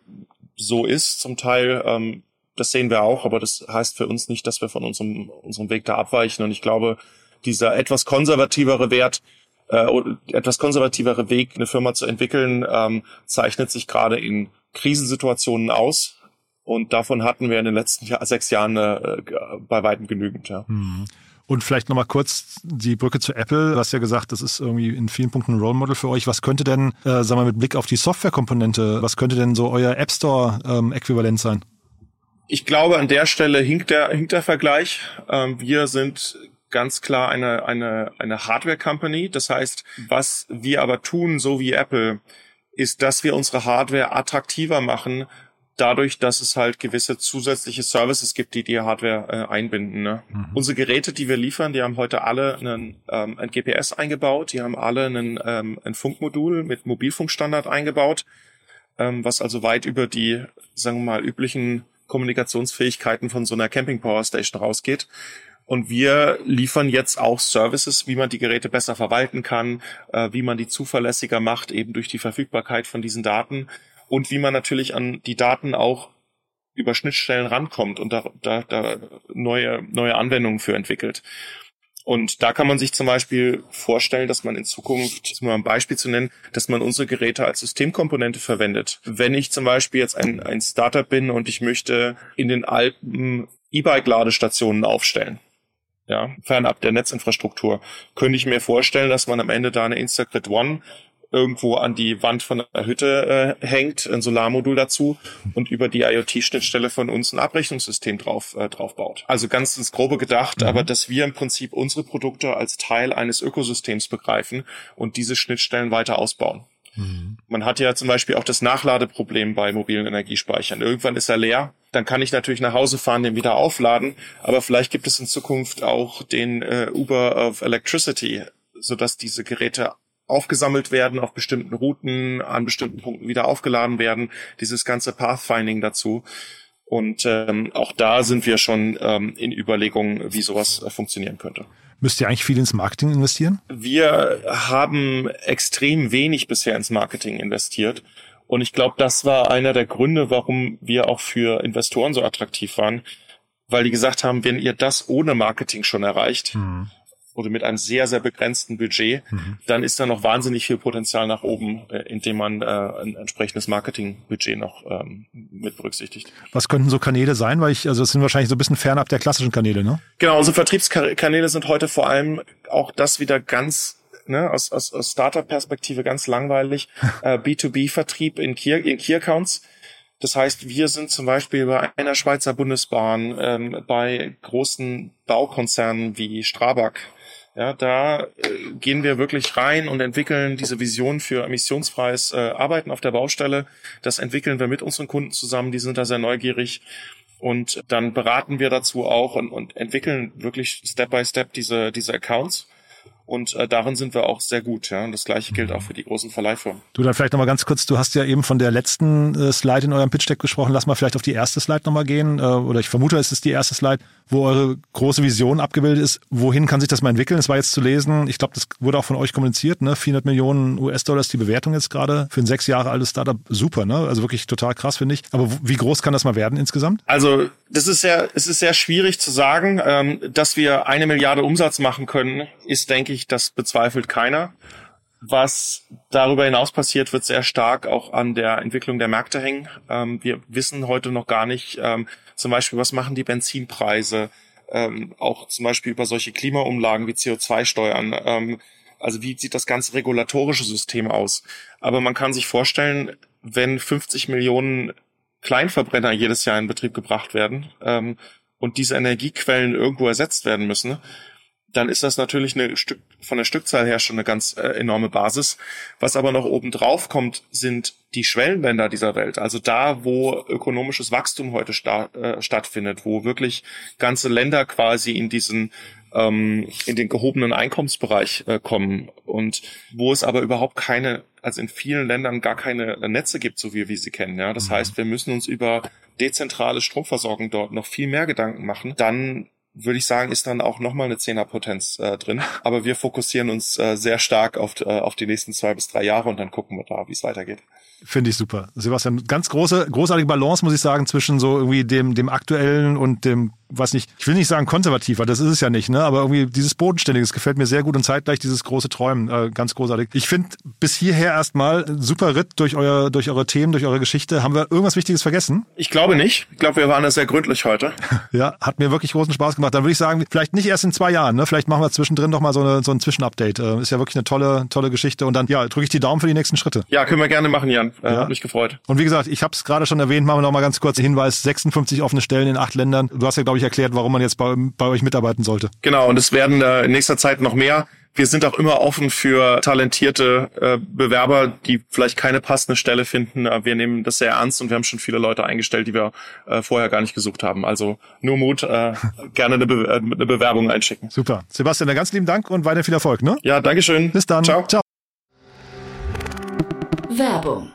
[0.58, 1.82] so ist zum Teil.
[1.86, 2.24] Ähm,
[2.56, 5.70] das sehen wir auch, aber das heißt für uns nicht, dass wir von unserem, unserem
[5.70, 6.44] Weg da abweichen.
[6.44, 6.98] Und ich glaube,
[7.46, 9.22] dieser etwas konservativere Wert,
[9.70, 9.88] äh,
[10.28, 16.18] etwas konservativere Weg, eine Firma zu entwickeln, ähm, zeichnet sich gerade in Krisensituationen aus.
[16.63, 19.22] Und davon hatten wir in den letzten sechs Jahren äh,
[19.68, 20.50] bei weitem genügend.
[20.50, 20.65] Ja.
[20.68, 21.06] Mhm.
[21.48, 23.74] Und vielleicht nochmal kurz die Brücke zu Apple.
[23.74, 26.26] Du hast ja gesagt, das ist irgendwie in vielen Punkten ein Role Model für euch.
[26.26, 29.70] Was könnte denn, äh, sagen wir mit Blick auf die Softwarekomponente, was könnte denn so
[29.70, 31.65] euer App Store-Äquivalent ähm, sein?
[32.48, 35.00] Ich glaube, an der Stelle hinkt der, hinkt der Vergleich.
[35.30, 36.38] Ähm, wir sind
[36.70, 39.30] ganz klar eine, eine, eine Hardware-Company.
[39.30, 42.20] Das heißt, was wir aber tun, so wie Apple,
[42.74, 45.26] ist, dass wir unsere Hardware attraktiver machen,
[45.78, 50.04] dadurch, dass es halt gewisse zusätzliche Services gibt, die die Hardware äh, einbinden.
[50.04, 50.24] Ne?
[50.30, 50.48] Mhm.
[50.54, 54.62] Unsere Geräte, die wir liefern, die haben heute alle einen, ähm, ein GPS eingebaut, die
[54.62, 58.26] haben alle einen, ähm, ein Funkmodul mit Mobilfunkstandard eingebaut,
[58.98, 64.00] ähm, was also weit über die, sagen wir mal, üblichen Kommunikationsfähigkeiten von so einer Camping
[64.00, 65.08] Power Station rausgeht.
[65.65, 69.82] Und wir liefern jetzt auch Services, wie man die Geräte besser verwalten kann,
[70.13, 73.68] äh, wie man die zuverlässiger macht, eben durch die Verfügbarkeit von diesen Daten
[74.08, 76.12] und wie man natürlich an die Daten auch
[76.76, 78.98] über Schnittstellen rankommt und da, da, da
[79.34, 81.24] neue, neue Anwendungen für entwickelt.
[82.06, 85.63] Und da kann man sich zum Beispiel vorstellen, dass man in Zukunft, um mal ein
[85.63, 89.02] Beispiel zu nennen, dass man unsere Geräte als Systemkomponente verwendet.
[89.06, 93.48] Wenn ich zum Beispiel jetzt ein, ein Startup bin und ich möchte in den Alpen
[93.72, 95.39] E-Bike-Ladestationen aufstellen,
[96.06, 97.82] ja, fernab der Netzinfrastruktur,
[98.13, 100.84] könnte ich mir vorstellen, dass man am Ende da eine Instagrid One
[101.36, 105.17] irgendwo an die Wand von der Hütte äh, hängt, ein Solarmodul dazu
[105.54, 109.26] und über die IoT-Schnittstelle von uns ein Abrechnungssystem drauf, äh, drauf baut.
[109.28, 110.67] Also ganz ins Grobe gedacht, mhm.
[110.67, 114.63] aber dass wir im Prinzip unsere Produkte als Teil eines Ökosystems begreifen
[114.95, 116.63] und diese Schnittstellen weiter ausbauen.
[116.95, 117.38] Mhm.
[117.48, 120.82] Man hat ja zum Beispiel auch das Nachladeproblem bei mobilen Energiespeichern.
[120.82, 124.62] Irgendwann ist er leer, dann kann ich natürlich nach Hause fahren, den wieder aufladen, aber
[124.62, 128.43] vielleicht gibt es in Zukunft auch den äh, Uber of Electricity,
[128.80, 129.93] sodass diese Geräte
[130.28, 136.24] aufgesammelt werden auf bestimmten Routen, an bestimmten Punkten wieder aufgeladen werden, dieses ganze Pathfinding dazu.
[136.86, 141.66] Und ähm, auch da sind wir schon ähm, in Überlegungen, wie sowas äh, funktionieren könnte.
[142.00, 143.60] Müsst ihr eigentlich viel ins Marketing investieren?
[143.70, 148.04] Wir haben extrem wenig bisher ins Marketing investiert.
[148.48, 152.78] Und ich glaube, das war einer der Gründe, warum wir auch für Investoren so attraktiv
[152.78, 153.02] waren,
[153.68, 156.92] weil die gesagt haben, wenn ihr das ohne Marketing schon erreicht, mhm
[157.36, 159.58] oder mit einem sehr, sehr begrenzten Budget, mhm.
[159.67, 163.67] dann ist da noch wahnsinnig viel Potenzial nach oben, äh, indem man äh, ein entsprechendes
[163.67, 166.32] Marketingbudget noch ähm, mit berücksichtigt.
[166.54, 167.60] Was könnten so Kanäle sein?
[167.60, 170.00] Weil ich, also das sind wahrscheinlich so ein bisschen fernab der klassischen Kanäle, ne?
[170.17, 175.12] Genau, unsere Vertriebskanäle sind heute vor allem auch das wieder ganz ne, aus, aus, aus
[175.12, 176.88] Startup-Perspektive ganz langweilig,
[177.21, 179.62] äh, B2B-Vertrieb in Key, in Key Accounts.
[180.21, 186.43] Das heißt, wir sind zum Beispiel bei einer Schweizer Bundesbahn, ähm, bei großen Baukonzernen wie
[186.43, 186.93] Strabag
[187.56, 188.28] ja, da äh,
[188.80, 193.65] gehen wir wirklich rein und entwickeln diese Vision für emissionsfreies äh, Arbeiten auf der Baustelle.
[194.02, 195.72] Das entwickeln wir mit unseren Kunden zusammen.
[195.72, 196.82] Die sind da sehr neugierig.
[197.39, 202.13] Und dann beraten wir dazu auch und, und entwickeln wirklich Step by Step diese, diese
[202.13, 202.68] Accounts.
[203.26, 204.90] Und äh, darin sind wir auch sehr gut.
[204.90, 205.04] Ja?
[205.04, 206.82] Und das gleiche gilt auch für die großen Verleihfirmen.
[206.94, 209.86] Du dann vielleicht nochmal ganz kurz, du hast ja eben von der letzten äh, Slide
[209.86, 210.72] in eurem Pitch Deck gesprochen.
[210.74, 212.40] Lass mal vielleicht auf die erste Slide nochmal gehen.
[212.40, 216.20] Äh, oder ich vermute, es ist die erste Slide, wo eure große Vision abgebildet ist.
[216.30, 217.40] Wohin kann sich das mal entwickeln?
[217.40, 219.96] Es war jetzt zu lesen, ich glaube, das wurde auch von euch kommuniziert, ne?
[219.96, 223.38] 400 Millionen US-Dollar ist die Bewertung jetzt gerade für ein sechs Jahre altes Startup.
[223.50, 223.96] Super, ne?
[223.96, 225.22] Also wirklich total krass, finde ich.
[225.32, 227.02] Aber wie groß kann das mal werden insgesamt?
[227.06, 229.82] Also das ist sehr, es ist sehr schwierig zu sagen.
[229.84, 234.54] Ähm, dass wir eine Milliarde Umsatz machen können, ist, denke ich, das bezweifelt keiner.
[235.21, 239.67] Was darüber hinaus passiert, wird sehr stark auch an der Entwicklung der Märkte hängen.
[239.89, 244.30] Ähm, wir wissen heute noch gar nicht, ähm, zum Beispiel, was machen die Benzinpreise,
[244.69, 248.15] ähm, auch zum Beispiel über solche Klimaumlagen wie CO2-Steuern.
[248.23, 248.62] Ähm,
[248.99, 251.43] also wie sieht das ganze regulatorische System aus?
[251.80, 254.93] Aber man kann sich vorstellen, wenn 50 Millionen
[255.41, 258.18] Kleinverbrenner jedes Jahr in Betrieb gebracht werden ähm,
[258.57, 260.97] und diese Energiequellen irgendwo ersetzt werden müssen,
[261.76, 265.09] dann ist das natürlich eine Stück, von der Stückzahl her schon eine ganz äh, enorme
[265.09, 265.57] Basis.
[265.99, 269.38] Was aber noch oben drauf kommt, sind die Schwellenländer dieser Welt.
[269.38, 273.63] Also da, wo ökonomisches Wachstum heute sta äh, stattfindet, wo wirklich
[273.97, 275.71] ganze Länder quasi in diesen
[276.13, 279.61] ähm, in den gehobenen Einkommensbereich äh, kommen und
[279.93, 283.89] wo es aber überhaupt keine, also in vielen Ländern gar keine Netze gibt, so wie
[283.89, 284.39] wir sie kennen.
[284.39, 284.76] Ja, das mhm.
[284.76, 285.82] heißt, wir müssen uns über
[286.21, 288.93] dezentrale Stromversorgung dort noch viel mehr Gedanken machen.
[288.95, 292.41] Dann würde ich sagen, ist dann auch nochmal eine Zehnerpotenz äh, drin.
[292.63, 296.03] Aber wir fokussieren uns äh, sehr stark auf, äh, auf die nächsten zwei bis drei
[296.03, 297.59] Jahre und dann gucken wir da, wie es weitergeht.
[298.03, 298.69] Finde ich super.
[298.76, 303.26] Sebastian, ganz große, großartige Balance, muss ich sagen, zwischen so irgendwie dem, dem aktuellen und
[303.26, 306.03] dem weiß nicht, ich will nicht sagen konservativ, weil das ist es ja nicht, ne?
[306.03, 309.49] Aber irgendwie dieses Bodenständige, das gefällt mir sehr gut und zeitgleich dieses große Träumen, äh,
[309.51, 310.09] ganz großartig.
[310.13, 310.49] Ich finde
[310.80, 314.43] bis hierher erstmal super Ritt durch euer, durch eure Themen, durch eure Geschichte.
[314.43, 315.66] Haben wir irgendwas Wichtiges vergessen?
[315.76, 316.47] Ich glaube nicht.
[316.51, 317.93] Ich glaube, wir waren da sehr gründlich heute.
[318.32, 319.74] ja, hat mir wirklich großen Spaß gemacht.
[319.74, 321.45] Dann würde ich sagen, vielleicht nicht erst in zwei Jahren, ne?
[321.45, 323.59] Vielleicht machen wir zwischendrin noch mal so, eine, so ein Zwischenupdate.
[323.59, 325.26] Äh, ist ja wirklich eine tolle, tolle Geschichte.
[325.26, 326.84] Und dann, ja, drücke ich die Daumen für die nächsten Schritte.
[326.89, 327.91] Ja, können wir gerne machen, Jan.
[328.01, 328.22] Äh, ja.
[328.22, 328.80] Hat mich gefreut.
[328.88, 330.97] Und wie gesagt, ich habe es gerade schon erwähnt, machen wir noch mal ganz kurz
[330.97, 333.09] Hinweis: 56 offene Stellen in acht Ländern.
[333.13, 335.70] Du hast ja, glaube ich, erklärt, warum man jetzt bei, bei euch mitarbeiten sollte.
[335.82, 337.88] Genau, und es werden äh, in nächster Zeit noch mehr.
[338.18, 343.45] Wir sind auch immer offen für talentierte äh, Bewerber, die vielleicht keine passende Stelle finden.
[343.45, 346.14] Äh, wir nehmen das sehr ernst und wir haben schon viele Leute eingestellt, die wir
[346.47, 347.66] äh, vorher gar nicht gesucht haben.
[347.66, 348.93] Also nur Mut, äh,
[349.34, 351.10] gerne eine, Be äh, eine Bewerbung einschicken.
[351.10, 351.43] Super.
[351.49, 353.22] Sebastian, ganz lieben Dank und weiter viel Erfolg.
[353.22, 353.36] Ne?
[353.43, 354.12] Ja, Dankeschön.
[354.12, 354.45] Bis dann.
[354.45, 354.66] Ciao.
[354.66, 354.82] Ciao.
[357.10, 357.74] Werbung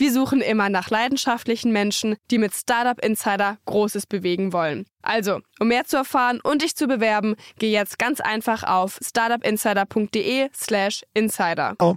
[0.00, 4.86] Wir suchen immer nach leidenschaftlichen Menschen, die mit Startup Insider Großes bewegen wollen.
[5.02, 11.02] Also, um mehr zu erfahren und dich zu bewerben, geh jetzt ganz einfach auf startupinsider.de/slash
[11.14, 11.74] insider.
[11.80, 11.96] Oh.